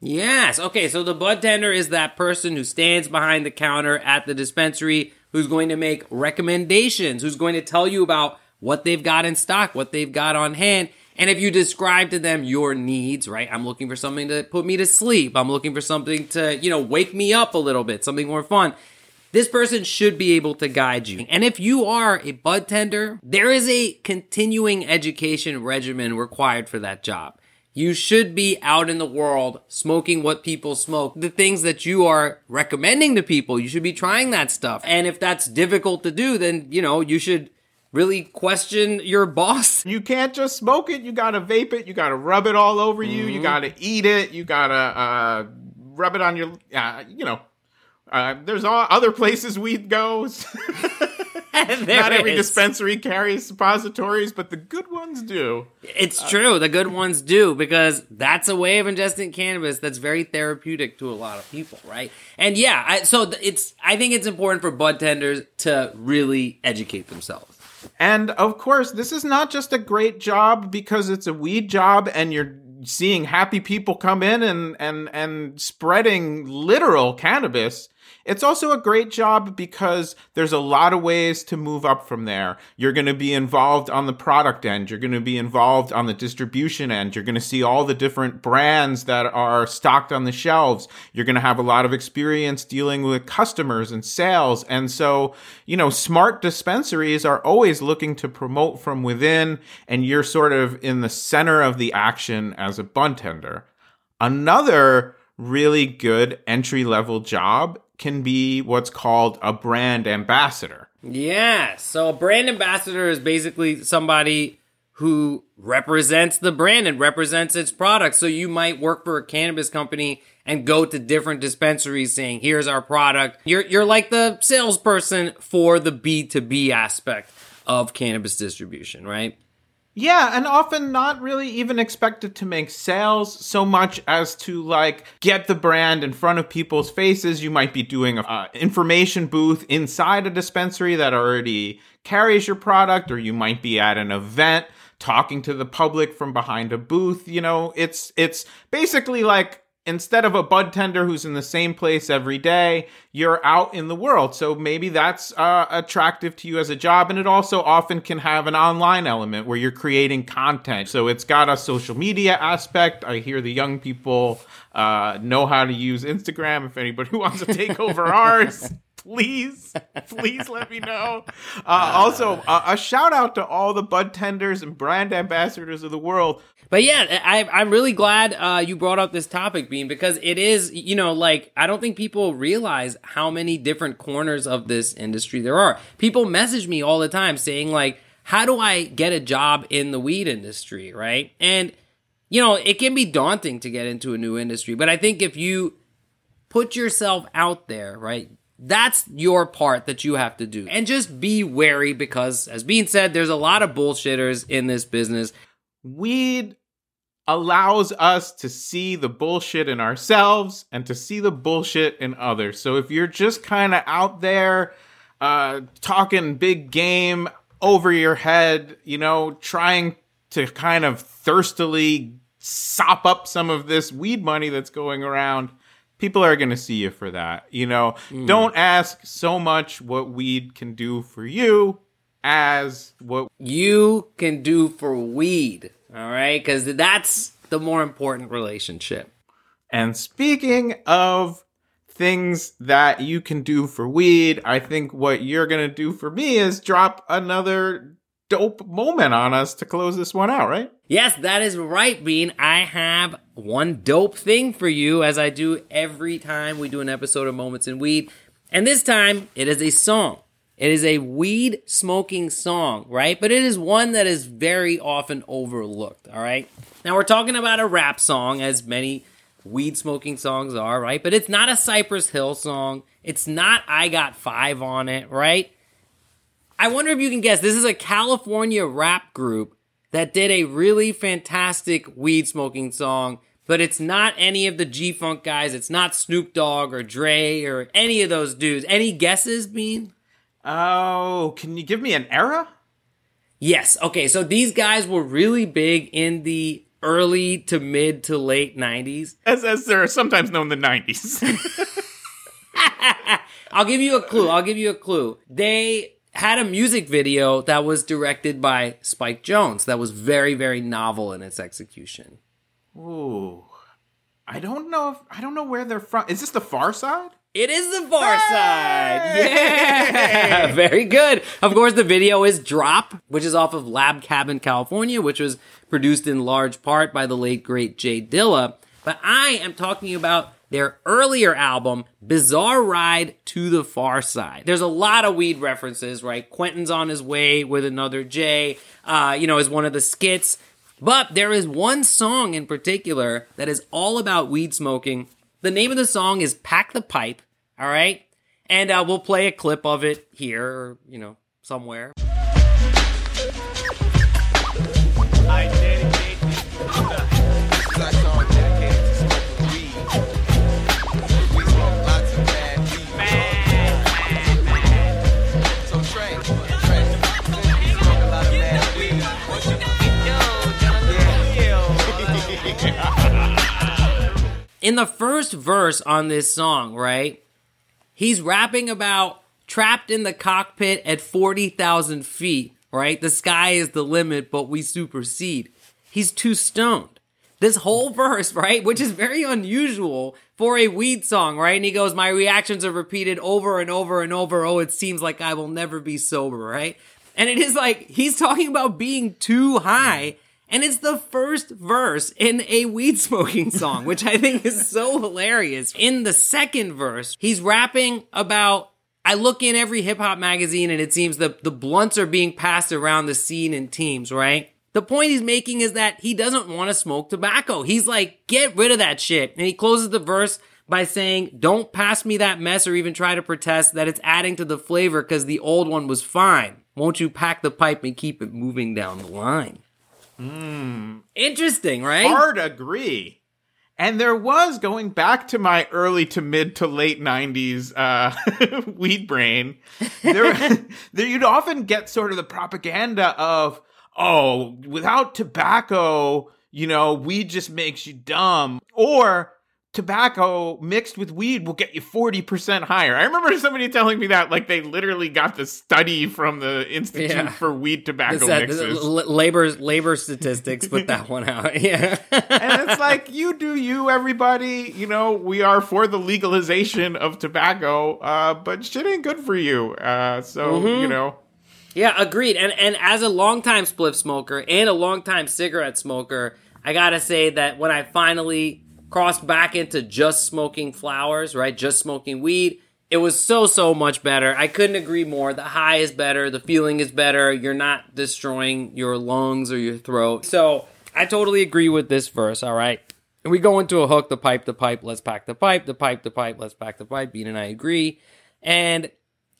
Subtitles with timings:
[0.00, 0.58] Yes.
[0.60, 0.88] Okay.
[0.88, 5.12] So the bud tender is that person who stands behind the counter at the dispensary
[5.32, 9.34] who's going to make recommendations, who's going to tell you about what they've got in
[9.34, 10.88] stock, what they've got on hand.
[11.16, 13.48] And if you describe to them your needs, right?
[13.50, 15.36] I'm looking for something to put me to sleep.
[15.36, 18.42] I'm looking for something to, you know, wake me up a little bit, something more
[18.42, 18.74] fun.
[19.32, 21.26] This person should be able to guide you.
[21.28, 26.78] And if you are a bud tender, there is a continuing education regimen required for
[26.78, 27.38] that job.
[27.74, 31.14] You should be out in the world smoking what people smoke.
[31.16, 34.82] The things that you are recommending to people, you should be trying that stuff.
[34.84, 37.48] And if that's difficult to do, then, you know, you should
[37.90, 39.86] really question your boss.
[39.86, 41.00] You can't just smoke it.
[41.00, 41.86] You gotta vape it.
[41.86, 43.24] You gotta rub it all over you.
[43.24, 44.32] You gotta eat it.
[44.32, 45.46] You gotta uh,
[45.94, 46.52] rub it on your.
[46.74, 47.40] Uh, you know,
[48.10, 50.44] uh, there's all other places weed goes.
[51.54, 52.46] Not every is.
[52.46, 55.66] dispensary carries suppositories, but the good ones do.
[55.82, 56.58] It's true.
[56.58, 61.10] The good ones do because that's a way of ingesting cannabis that's very therapeutic to
[61.10, 62.10] a lot of people, right?
[62.38, 63.74] And yeah, I, so it's.
[63.84, 67.58] I think it's important for bud tenders to really educate themselves.
[67.98, 72.08] And of course, this is not just a great job because it's a weed job
[72.14, 77.88] and you're seeing happy people come in and and and spreading literal cannabis.
[78.24, 82.24] It's also a great job because there's a lot of ways to move up from
[82.24, 82.56] there.
[82.76, 84.90] You're going to be involved on the product end.
[84.90, 87.14] You're going to be involved on the distribution end.
[87.14, 90.86] You're going to see all the different brands that are stocked on the shelves.
[91.12, 94.62] You're going to have a lot of experience dealing with customers and sales.
[94.64, 95.34] And so,
[95.66, 100.82] you know, smart dispensaries are always looking to promote from within, and you're sort of
[100.82, 103.64] in the center of the action as a bud tender.
[104.20, 110.88] Another really good entry level job can be what's called a brand ambassador.
[111.04, 111.76] Yeah.
[111.76, 114.58] So a brand ambassador is basically somebody
[114.96, 118.16] who represents the brand and represents its product.
[118.16, 122.66] So you might work for a cannabis company and go to different dispensaries saying, "Here's
[122.66, 127.30] our product." You're you're like the salesperson for the B2B aspect
[127.68, 129.38] of cannabis distribution, right?
[129.94, 135.04] Yeah, and often not really even expected to make sales so much as to like
[135.20, 137.42] get the brand in front of people's faces.
[137.42, 142.56] You might be doing a uh, information booth inside a dispensary that already carries your
[142.56, 144.66] product, or you might be at an event
[144.98, 147.28] talking to the public from behind a booth.
[147.28, 151.74] You know, it's it's basically like instead of a bud tender who's in the same
[151.74, 154.34] place every day, you're out in the world.
[154.34, 157.10] So maybe that's uh, attractive to you as a job.
[157.10, 160.88] And it also often can have an online element where you're creating content.
[160.88, 163.04] So it's got a social media aspect.
[163.04, 164.40] I hear the young people
[164.72, 166.66] uh, know how to use Instagram.
[166.66, 168.72] If anybody wants to take over ours.
[169.02, 169.74] Please,
[170.06, 171.24] please let me know.
[171.66, 175.98] Uh, also, a shout out to all the bud tenders and brand ambassadors of the
[175.98, 176.40] world
[176.72, 180.38] But yeah, I, I'm really glad uh, you brought up this topic, Bean, because it
[180.38, 184.94] is, you know, like, I don't think people realize how many different corners of this
[184.94, 185.78] industry there are.
[185.98, 189.90] People message me all the time saying, like, how do I get a job in
[189.90, 191.32] the weed industry, right?
[191.38, 191.72] And,
[192.30, 195.20] you know, it can be daunting to get into a new industry, but I think
[195.20, 195.74] if you
[196.48, 198.30] put yourself out there, right?
[198.58, 200.66] That's your part that you have to do.
[200.68, 204.86] And just be wary because, as Bean said, there's a lot of bullshitters in this
[204.86, 205.34] business.
[205.82, 206.56] weed
[207.28, 212.58] allows us to see the bullshit in ourselves and to see the bullshit in others.
[212.58, 214.74] So if you're just kind of out there
[215.20, 217.28] uh talking big game
[217.60, 219.96] over your head, you know, trying
[220.30, 225.50] to kind of thirstily sop up some of this weed money that's going around,
[225.98, 227.44] people are going to see you for that.
[227.50, 227.94] You know,
[228.26, 231.78] don't ask so much what weed can do for you
[232.24, 235.70] as what you can do for weed.
[235.94, 239.12] All right, because that's the more important relationship.
[239.70, 241.44] And speaking of
[241.90, 246.10] things that you can do for weed, I think what you're going to do for
[246.10, 247.96] me is drop another
[248.30, 250.72] dope moment on us to close this one out, right?
[250.88, 252.32] Yes, that is right, Bean.
[252.38, 256.88] I have one dope thing for you, as I do every time we do an
[256.88, 258.10] episode of Moments in Weed.
[258.50, 260.21] And this time, it is a song.
[260.56, 263.20] It is a weed smoking song, right?
[263.20, 266.48] But it is one that is very often overlooked, all right?
[266.84, 269.04] Now, we're talking about a rap song, as many
[269.44, 271.02] weed smoking songs are, right?
[271.02, 272.82] But it's not a Cypress Hill song.
[273.02, 275.52] It's not I Got Five on it, right?
[276.58, 277.40] I wonder if you can guess.
[277.40, 279.56] This is a California rap group
[279.90, 284.92] that did a really fantastic weed smoking song, but it's not any of the G
[284.92, 285.54] Funk guys.
[285.54, 288.64] It's not Snoop Dogg or Dre or any of those dudes.
[288.68, 289.92] Any guesses, Bean?
[290.44, 292.48] Oh, can you give me an era?
[293.38, 293.76] Yes.
[293.82, 294.08] Okay.
[294.08, 299.14] So these guys were really big in the early to mid to late 90s.
[299.24, 301.22] As, as they're sometimes known in the 90s.
[303.52, 304.28] I'll give you a clue.
[304.28, 305.18] I'll give you a clue.
[305.28, 310.60] They had a music video that was directed by Spike Jonze that was very, very
[310.60, 312.18] novel in its execution.
[312.76, 313.44] Ooh.
[314.26, 316.04] I don't know if I don't know where they're from.
[316.08, 317.10] Is this the Pharcyde?
[317.34, 319.00] It is the Pharcyde.
[319.22, 320.52] Yeah.
[320.54, 321.22] Very good.
[321.40, 325.38] Of course, the video is Drop, which is off of Labcabincalifornia, which was
[325.70, 328.54] produced in large part by the late, great J Dilla.
[328.84, 334.44] But I am talking about their earlier album, Bizarre Ride II the Pharcyde.
[334.44, 336.28] There's a lot of weed references, right?
[336.28, 340.36] Quentin's on his way with another J, uh, you know, is one of the skits.
[340.80, 345.08] But there is one song in particular that is all about weed smoking.
[345.42, 347.20] The name of the song is Pack the Pipe,
[347.58, 348.02] all right?
[348.46, 351.92] And uh, we'll play a clip of it here, or, you know, somewhere.
[355.28, 355.50] I
[374.62, 377.22] in the first verse on this song, right?
[377.92, 382.98] He's rapping about trapped in the cockpit at 40,000 feet, right?
[383.00, 385.50] The sky is the limit, but we supersede.
[385.90, 387.00] He's too stoned.
[387.40, 388.64] This whole verse, right?
[388.64, 391.56] Which is very unusual for a weed song, right?
[391.56, 394.46] And he goes, My reactions are repeated over and over and over.
[394.46, 396.78] Oh, it seems like I will never be sober, right?
[397.14, 400.16] And it is like he's talking about being too high.
[400.52, 405.00] And it's the first verse in a weed smoking song, which I think is so
[405.00, 405.72] hilarious.
[405.76, 408.68] In the second verse, he's rapping about
[409.04, 412.32] I look in every hip hop magazine and it seems the, the blunts are being
[412.32, 414.50] passed around the scene in teams, right?
[414.74, 417.62] The point he's making is that he doesn't want to smoke tobacco.
[417.62, 419.36] He's like, get rid of that shit.
[419.36, 420.38] And he closes the verse
[420.68, 424.36] by saying, don't pass me that mess or even try to protest that it's adding
[424.36, 426.62] to the flavor because the old one was fine.
[426.76, 429.58] Won't you pack the pipe and keep it moving down the line?
[431.14, 432.06] Interesting, right?
[432.06, 433.22] Hard agree.
[433.78, 439.08] And there was going back to my early to mid to late '90s uh, weed
[439.08, 439.58] brain.
[440.02, 440.34] There,
[440.92, 443.60] there, you'd often get sort of the propaganda of,
[443.96, 449.32] "Oh, without tobacco, you know, weed just makes you dumb," or
[449.72, 452.94] tobacco mixed with weed will get you 40% higher.
[452.94, 457.10] I remember somebody telling me that like they literally got the study from the Institute
[457.10, 457.30] Yeah.
[457.30, 458.78] for Weed Tobacco This, Mixes.
[458.78, 461.52] l- labor labor statistics put that one out.
[461.60, 461.98] Yeah.
[462.10, 467.18] and it's like you do you everybody you know we are for the legalization of
[467.18, 470.82] tobacco uh but shit ain't good for you uh so Mm-hmm.
[470.82, 471.16] you know
[471.74, 472.36] Yeah, agreed.
[472.36, 477.30] And and as a longtime spliff smoker and a longtime cigarette smoker, I gotta say
[477.30, 478.62] that when I finally
[478.92, 484.02] crossed back into just smoking flowers, right, just smoking weed, it was so so much
[484.02, 484.36] better.
[484.36, 485.32] I couldn't agree more.
[485.32, 487.32] The high is better, the feeling is better.
[487.32, 490.26] You're not destroying your lungs or your throat.
[490.26, 492.42] So I totally agree with this verse.
[492.42, 492.80] All right.
[493.24, 495.74] And we go into a hook, the pipe, the pipe, let's pack the pipe, the
[495.74, 497.12] pipe, the pipe, let's pack the pipe.
[497.12, 497.98] Bean and I agree.
[498.42, 498.90] And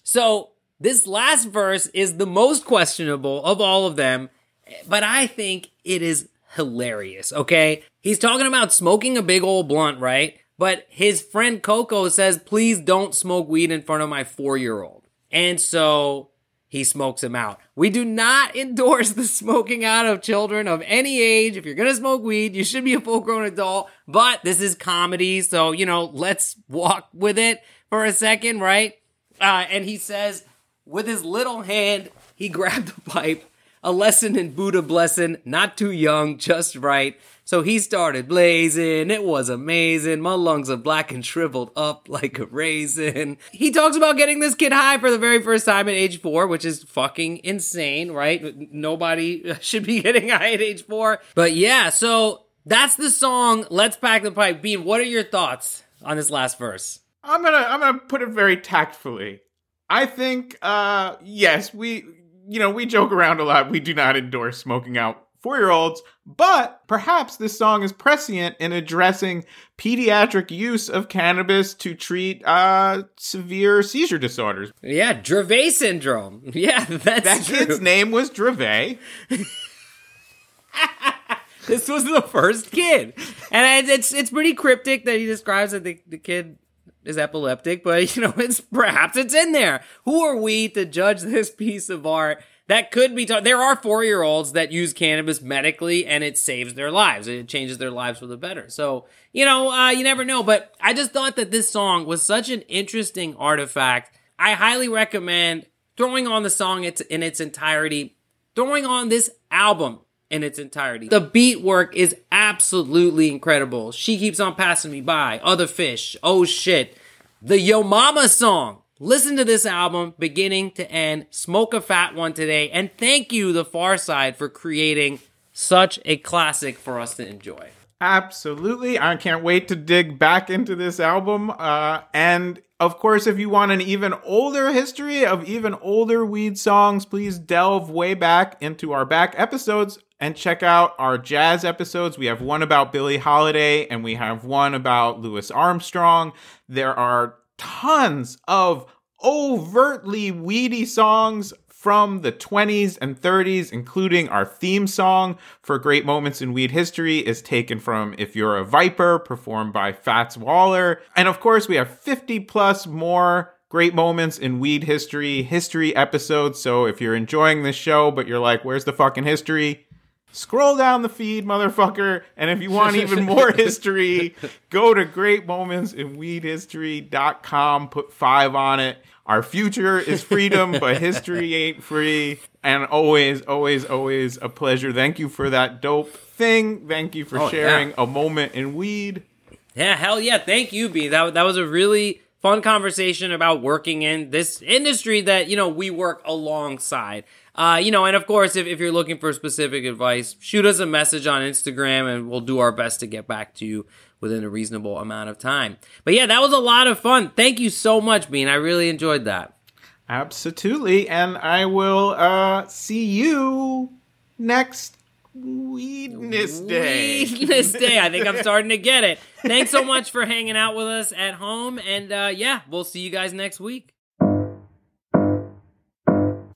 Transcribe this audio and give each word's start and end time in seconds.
so 0.02 0.52
this 0.80 1.06
last 1.06 1.46
verse 1.46 1.86
is 1.88 2.16
the 2.16 2.26
most 2.26 2.64
questionable 2.64 3.44
of 3.44 3.60
all 3.60 3.86
of 3.86 3.96
them, 3.96 4.30
but 4.88 5.02
I 5.02 5.26
think 5.26 5.70
it 5.84 6.00
is 6.00 6.28
hilarious, 6.52 7.32
okay? 7.32 7.84
He's 8.00 8.18
talking 8.18 8.46
about 8.46 8.72
smoking 8.72 9.16
a 9.16 9.22
big 9.22 9.42
old 9.42 9.68
blunt, 9.68 9.98
right? 10.00 10.38
But 10.58 10.86
his 10.88 11.22
friend 11.22 11.62
Coco 11.62 12.08
says, 12.08 12.38
please 12.38 12.78
don't 12.78 13.14
smoke 13.14 13.48
weed 13.48 13.70
in 13.70 13.82
front 13.82 14.02
of 14.02 14.08
my 14.08 14.24
four 14.24 14.56
year 14.56 14.82
old. 14.82 15.08
And 15.30 15.60
so 15.60 16.30
he 16.68 16.84
smokes 16.84 17.22
him 17.22 17.34
out. 17.34 17.60
We 17.74 17.90
do 17.90 18.04
not 18.04 18.54
endorse 18.56 19.10
the 19.10 19.24
smoking 19.24 19.84
out 19.84 20.06
of 20.06 20.22
children 20.22 20.68
of 20.68 20.82
any 20.86 21.20
age. 21.20 21.56
If 21.56 21.66
you're 21.66 21.74
gonna 21.74 21.94
smoke 21.94 22.22
weed, 22.22 22.54
you 22.54 22.64
should 22.64 22.84
be 22.84 22.94
a 22.94 23.00
full 23.00 23.20
grown 23.20 23.44
adult. 23.44 23.90
But 24.06 24.42
this 24.42 24.60
is 24.60 24.74
comedy, 24.74 25.40
so 25.42 25.72
you 25.72 25.84
know, 25.84 26.04
let's 26.04 26.56
walk 26.68 27.08
with 27.12 27.38
it 27.38 27.62
for 27.88 28.04
a 28.04 28.12
second, 28.12 28.60
right? 28.60 28.94
Uh, 29.40 29.66
and 29.68 29.84
he 29.84 29.96
says, 29.96 30.44
with 30.86 31.06
his 31.06 31.24
little 31.24 31.62
hand, 31.62 32.10
he 32.34 32.48
grabbed 32.48 32.88
the 32.88 33.00
pipe. 33.02 33.44
A 33.84 33.90
lesson 33.90 34.36
in 34.36 34.54
Buddha 34.54 34.80
blessing, 34.82 35.38
not 35.44 35.76
too 35.76 35.90
young, 35.90 36.38
just 36.38 36.76
right. 36.76 37.18
So 37.44 37.62
he 37.62 37.80
started 37.80 38.28
blazing. 38.28 39.10
It 39.10 39.24
was 39.24 39.48
amazing. 39.48 40.20
My 40.20 40.34
lungs 40.34 40.70
are 40.70 40.76
black 40.76 41.10
and 41.10 41.26
shriveled 41.26 41.72
up 41.74 42.08
like 42.08 42.38
a 42.38 42.46
raisin. 42.46 43.38
He 43.50 43.72
talks 43.72 43.96
about 43.96 44.16
getting 44.16 44.38
this 44.38 44.54
kid 44.54 44.72
high 44.72 44.98
for 44.98 45.10
the 45.10 45.18
very 45.18 45.42
first 45.42 45.66
time 45.66 45.88
at 45.88 45.94
age 45.94 46.20
four, 46.20 46.46
which 46.46 46.64
is 46.64 46.84
fucking 46.84 47.40
insane, 47.42 48.12
right? 48.12 48.72
Nobody 48.72 49.54
should 49.60 49.84
be 49.84 50.00
getting 50.00 50.28
high 50.28 50.52
at 50.52 50.62
age 50.62 50.84
four. 50.86 51.20
But 51.34 51.54
yeah, 51.54 51.90
so 51.90 52.44
that's 52.64 52.94
the 52.94 53.10
song. 53.10 53.66
Let's 53.68 53.96
pack 53.96 54.22
the 54.22 54.30
pipe. 54.30 54.62
Bean, 54.62 54.84
what 54.84 55.00
are 55.00 55.04
your 55.04 55.24
thoughts 55.24 55.82
on 56.04 56.16
this 56.16 56.30
last 56.30 56.58
verse? 56.58 57.00
i'm 57.24 57.40
gonna 57.40 57.56
i'm 57.68 57.78
gonna 57.78 57.98
put 57.98 58.20
it 58.20 58.30
very 58.30 58.56
tactfully 58.56 59.40
i 59.88 60.04
think 60.06 60.58
uh 60.60 61.14
yes 61.22 61.72
we 61.72 62.04
you 62.52 62.58
know 62.58 62.70
we 62.70 62.86
joke 62.86 63.10
around 63.12 63.40
a 63.40 63.44
lot 63.44 63.70
we 63.70 63.80
do 63.80 63.94
not 63.94 64.16
endorse 64.16 64.58
smoking 64.58 64.98
out 64.98 65.26
four-year-olds 65.42 66.02
but 66.24 66.82
perhaps 66.86 67.36
this 67.36 67.58
song 67.58 67.82
is 67.82 67.92
prescient 67.92 68.54
in 68.60 68.70
addressing 68.72 69.44
pediatric 69.76 70.50
use 70.52 70.88
of 70.88 71.08
cannabis 71.08 71.74
to 71.74 71.94
treat 71.94 72.42
uh 72.46 73.02
severe 73.16 73.82
seizure 73.82 74.18
disorders 74.18 74.70
Yeah, 74.82 75.14
Dravet 75.20 75.72
syndrome. 75.72 76.42
Yeah, 76.54 76.84
that's 76.84 77.24
that 77.24 77.44
true. 77.44 77.58
kid's 77.66 77.80
name 77.80 78.10
was 78.12 78.30
Dravet. 78.30 78.98
This 81.66 81.88
was 81.88 82.02
the 82.04 82.22
first 82.22 82.72
kid, 82.72 83.14
and 83.52 83.88
it's 83.88 84.12
it's 84.12 84.30
pretty 84.30 84.52
cryptic 84.52 85.04
that 85.04 85.18
he 85.18 85.26
describes 85.26 85.70
that 85.70 85.84
the, 85.84 86.00
the 86.08 86.18
kid 86.18 86.58
is 87.04 87.18
epileptic, 87.18 87.82
but 87.82 88.16
you 88.16 88.22
know 88.22 88.34
it's 88.36 88.60
perhaps 88.60 89.16
it's 89.16 89.34
in 89.34 89.52
there. 89.52 89.82
Who 90.04 90.22
are 90.22 90.36
we 90.36 90.68
to 90.70 90.84
judge 90.84 91.22
this 91.22 91.50
piece 91.54 91.88
of 91.88 92.06
art? 92.06 92.42
That 92.68 92.90
could 92.90 93.14
be 93.14 93.26
taught. 93.26 93.44
There 93.44 93.60
are 93.60 93.76
four 93.76 94.04
year 94.04 94.22
olds 94.22 94.52
that 94.52 94.72
use 94.72 94.92
cannabis 94.92 95.42
medically 95.42 96.06
and 96.06 96.22
it 96.22 96.38
saves 96.38 96.74
their 96.74 96.90
lives. 96.90 97.26
It 97.26 97.48
changes 97.48 97.78
their 97.78 97.90
lives 97.90 98.20
for 98.20 98.26
the 98.26 98.36
better. 98.36 98.70
So, 98.70 99.06
you 99.32 99.44
know, 99.44 99.70
uh, 99.70 99.90
you 99.90 100.04
never 100.04 100.24
know. 100.24 100.42
But 100.42 100.72
I 100.80 100.94
just 100.94 101.12
thought 101.12 101.36
that 101.36 101.50
this 101.50 101.68
song 101.68 102.06
was 102.06 102.22
such 102.22 102.48
an 102.50 102.62
interesting 102.62 103.34
artifact. 103.36 104.16
I 104.38 104.52
highly 104.52 104.88
recommend 104.88 105.66
throwing 105.96 106.26
on 106.26 106.44
the 106.44 106.50
song 106.50 106.84
in 106.84 107.22
its 107.22 107.40
entirety, 107.40 108.16
throwing 108.54 108.86
on 108.86 109.08
this 109.08 109.30
album 109.50 109.98
in 110.32 110.42
its 110.42 110.58
entirety. 110.58 111.08
The 111.08 111.20
beat 111.20 111.60
work 111.60 111.94
is 111.94 112.16
absolutely 112.32 113.30
incredible. 113.30 113.92
She 113.92 114.18
keeps 114.18 114.40
on 114.40 114.54
passing 114.54 114.90
me 114.90 115.02
by. 115.02 115.38
Other 115.44 115.66
fish. 115.66 116.16
Oh 116.22 116.44
shit. 116.44 116.96
The 117.42 117.60
Yo 117.60 117.82
Mama 117.82 118.28
song. 118.28 118.78
Listen 118.98 119.36
to 119.36 119.44
this 119.44 119.66
album 119.66 120.14
beginning 120.18 120.70
to 120.72 120.90
end. 120.90 121.26
Smoke 121.30 121.74
a 121.74 121.80
fat 121.80 122.14
one 122.14 122.32
today. 122.32 122.70
And 122.70 122.90
thank 122.96 123.32
you, 123.32 123.52
The 123.52 123.64
Pharcyde, 123.64 124.36
for 124.36 124.48
creating 124.48 125.20
such 125.52 125.98
a 126.04 126.16
classic 126.16 126.78
for 126.78 126.98
us 126.98 127.14
to 127.16 127.28
enjoy. 127.28 127.68
Absolutely. 128.00 128.98
I 128.98 129.16
can't 129.16 129.44
wait 129.44 129.68
to 129.68 129.76
dig 129.76 130.18
back 130.18 130.50
into 130.50 130.74
this 130.74 130.98
album. 130.98 131.50
Uh, 131.50 132.00
and 132.14 132.60
of 132.80 132.98
course, 132.98 133.26
if 133.26 133.38
you 133.38 133.48
want 133.48 133.70
an 133.70 133.80
even 133.80 134.14
older 134.24 134.72
history 134.72 135.24
of 135.26 135.44
even 135.48 135.74
older 135.74 136.24
weed 136.24 136.58
songs, 136.58 137.04
please 137.04 137.38
delve 137.38 137.90
way 137.90 138.14
back 138.14 138.56
into 138.60 138.92
our 138.92 139.04
back 139.04 139.34
episodes 139.36 139.98
and 140.22 140.36
check 140.36 140.62
out 140.62 140.94
our 141.00 141.18
jazz 141.18 141.64
episodes. 141.64 142.16
We 142.16 142.26
have 142.26 142.40
one 142.40 142.62
about 142.62 142.92
Billie 142.92 143.18
Holiday 143.18 143.88
and 143.88 144.04
we 144.04 144.14
have 144.14 144.44
one 144.44 144.72
about 144.72 145.20
Louis 145.20 145.50
Armstrong. 145.50 146.32
There 146.68 146.96
are 146.96 147.34
tons 147.58 148.38
of 148.46 148.86
overtly 149.24 150.30
weedy 150.30 150.84
songs 150.84 151.52
from 151.66 152.20
the 152.20 152.30
20s 152.30 152.96
and 153.02 153.20
30s, 153.20 153.72
including 153.72 154.28
our 154.28 154.44
theme 154.44 154.86
song 154.86 155.36
for 155.60 155.76
Great 155.80 156.06
Moments 156.06 156.40
in 156.40 156.52
Weed 156.52 156.70
History 156.70 157.18
is 157.18 157.42
taken 157.42 157.80
from 157.80 158.14
If 158.16 158.36
You're 158.36 158.56
a 158.56 158.64
Viper, 158.64 159.18
performed 159.18 159.72
by 159.72 159.92
Fats 159.92 160.36
Waller. 160.36 161.02
And 161.16 161.26
of 161.26 161.40
course, 161.40 161.66
we 161.66 161.74
have 161.74 161.98
50 161.98 162.38
plus 162.40 162.86
more 162.86 163.54
great 163.68 163.92
moments 163.92 164.38
in 164.38 164.60
weed 164.60 164.84
history, 164.84 165.42
history 165.42 165.96
episodes. 165.96 166.60
So 166.60 166.84
if 166.84 167.00
you're 167.00 167.16
enjoying 167.16 167.64
this 167.64 167.74
show, 167.74 168.12
but 168.12 168.28
you're 168.28 168.38
like, 168.38 168.64
where's 168.64 168.84
the 168.84 168.92
fucking 168.92 169.24
history? 169.24 169.86
Scroll 170.32 170.76
down 170.76 171.02
the 171.02 171.08
feed, 171.08 171.44
motherfucker. 171.44 172.22
And 172.36 172.50
if 172.50 172.60
you 172.62 172.70
want 172.70 172.96
even 172.96 173.24
more 173.24 173.50
history, 173.52 174.34
go 174.70 174.94
to 174.94 175.04
greatmomentsinweedhistory.com, 175.04 177.88
put 177.88 178.12
five 178.12 178.54
on 178.54 178.80
it. 178.80 178.98
Our 179.24 179.42
future 179.42 179.98
is 180.00 180.22
freedom, 180.22 180.72
but 180.72 180.98
history 180.98 181.54
ain't 181.66 181.82
free. 181.82 182.40
And 182.64 182.84
always, 182.86 183.42
always, 183.42 183.84
always 183.84 184.36
a 184.42 184.48
pleasure. 184.48 184.92
Thank 184.92 185.18
you 185.18 185.28
for 185.28 185.48
that 185.50 185.80
dope 185.80 186.10
thing. 186.12 186.88
Thank 186.88 187.14
you 187.14 187.24
for 187.24 187.38
Oh, 187.38 187.48
sharing 187.48 187.90
yeah. 187.90 187.94
a 187.98 188.06
moment 188.06 188.52
in 188.54 188.74
weed. 188.74 189.22
Yeah, 189.74 189.96
hell 189.96 190.20
yeah. 190.20 190.38
Thank 190.38 190.72
you, 190.72 190.88
B. 190.88 191.08
That, 191.08 191.34
that 191.34 191.44
was 191.44 191.56
a 191.56 191.66
really 191.66 192.20
fun 192.40 192.62
conversation 192.62 193.32
about 193.32 193.62
working 193.62 194.02
in 194.02 194.30
this 194.30 194.60
industry 194.60 195.20
that, 195.22 195.48
you 195.48 195.56
know, 195.56 195.68
we 195.68 195.90
work 195.90 196.20
alongside. 196.24 197.24
Uh, 197.54 197.78
you 197.82 197.90
know, 197.90 198.06
and 198.06 198.16
of 198.16 198.26
course, 198.26 198.56
if, 198.56 198.66
if 198.66 198.80
you're 198.80 198.92
looking 198.92 199.18
for 199.18 199.32
specific 199.32 199.84
advice, 199.84 200.36
shoot 200.40 200.64
us 200.64 200.78
a 200.78 200.86
message 200.86 201.26
on 201.26 201.42
Instagram 201.42 202.12
and 202.14 202.30
we'll 202.30 202.40
do 202.40 202.58
our 202.58 202.72
best 202.72 203.00
to 203.00 203.06
get 203.06 203.26
back 203.26 203.54
to 203.56 203.66
you 203.66 203.86
within 204.20 204.42
a 204.44 204.48
reasonable 204.48 204.98
amount 204.98 205.28
of 205.28 205.38
time. 205.38 205.76
But 206.04 206.14
yeah, 206.14 206.26
that 206.26 206.40
was 206.40 206.52
a 206.52 206.58
lot 206.58 206.86
of 206.86 206.98
fun. 206.98 207.30
Thank 207.36 207.60
you 207.60 207.68
so 207.68 208.00
much, 208.00 208.30
Bean. 208.30 208.48
I 208.48 208.54
really 208.54 208.88
enjoyed 208.88 209.24
that. 209.26 209.56
Absolutely. 210.08 211.08
And 211.08 211.36
I 211.38 211.66
will 211.66 212.10
uh 212.10 212.66
see 212.68 213.04
you 213.04 213.90
next 214.38 214.96
Weedness 215.34 216.60
Day. 216.68 217.98
I 217.98 218.10
think 218.10 218.26
I'm 218.26 218.36
starting 218.38 218.68
to 218.70 218.78
get 218.78 219.04
it. 219.04 219.18
Thanks 219.42 219.70
so 219.70 219.82
much 219.82 220.10
for 220.10 220.26
hanging 220.26 220.56
out 220.56 220.76
with 220.76 220.86
us 220.86 221.12
at 221.16 221.34
home. 221.34 221.78
And 221.78 222.12
uh, 222.12 222.30
yeah, 222.34 222.60
we'll 222.68 222.84
see 222.84 223.00
you 223.00 223.10
guys 223.10 223.32
next 223.32 223.58
week. 223.58 223.94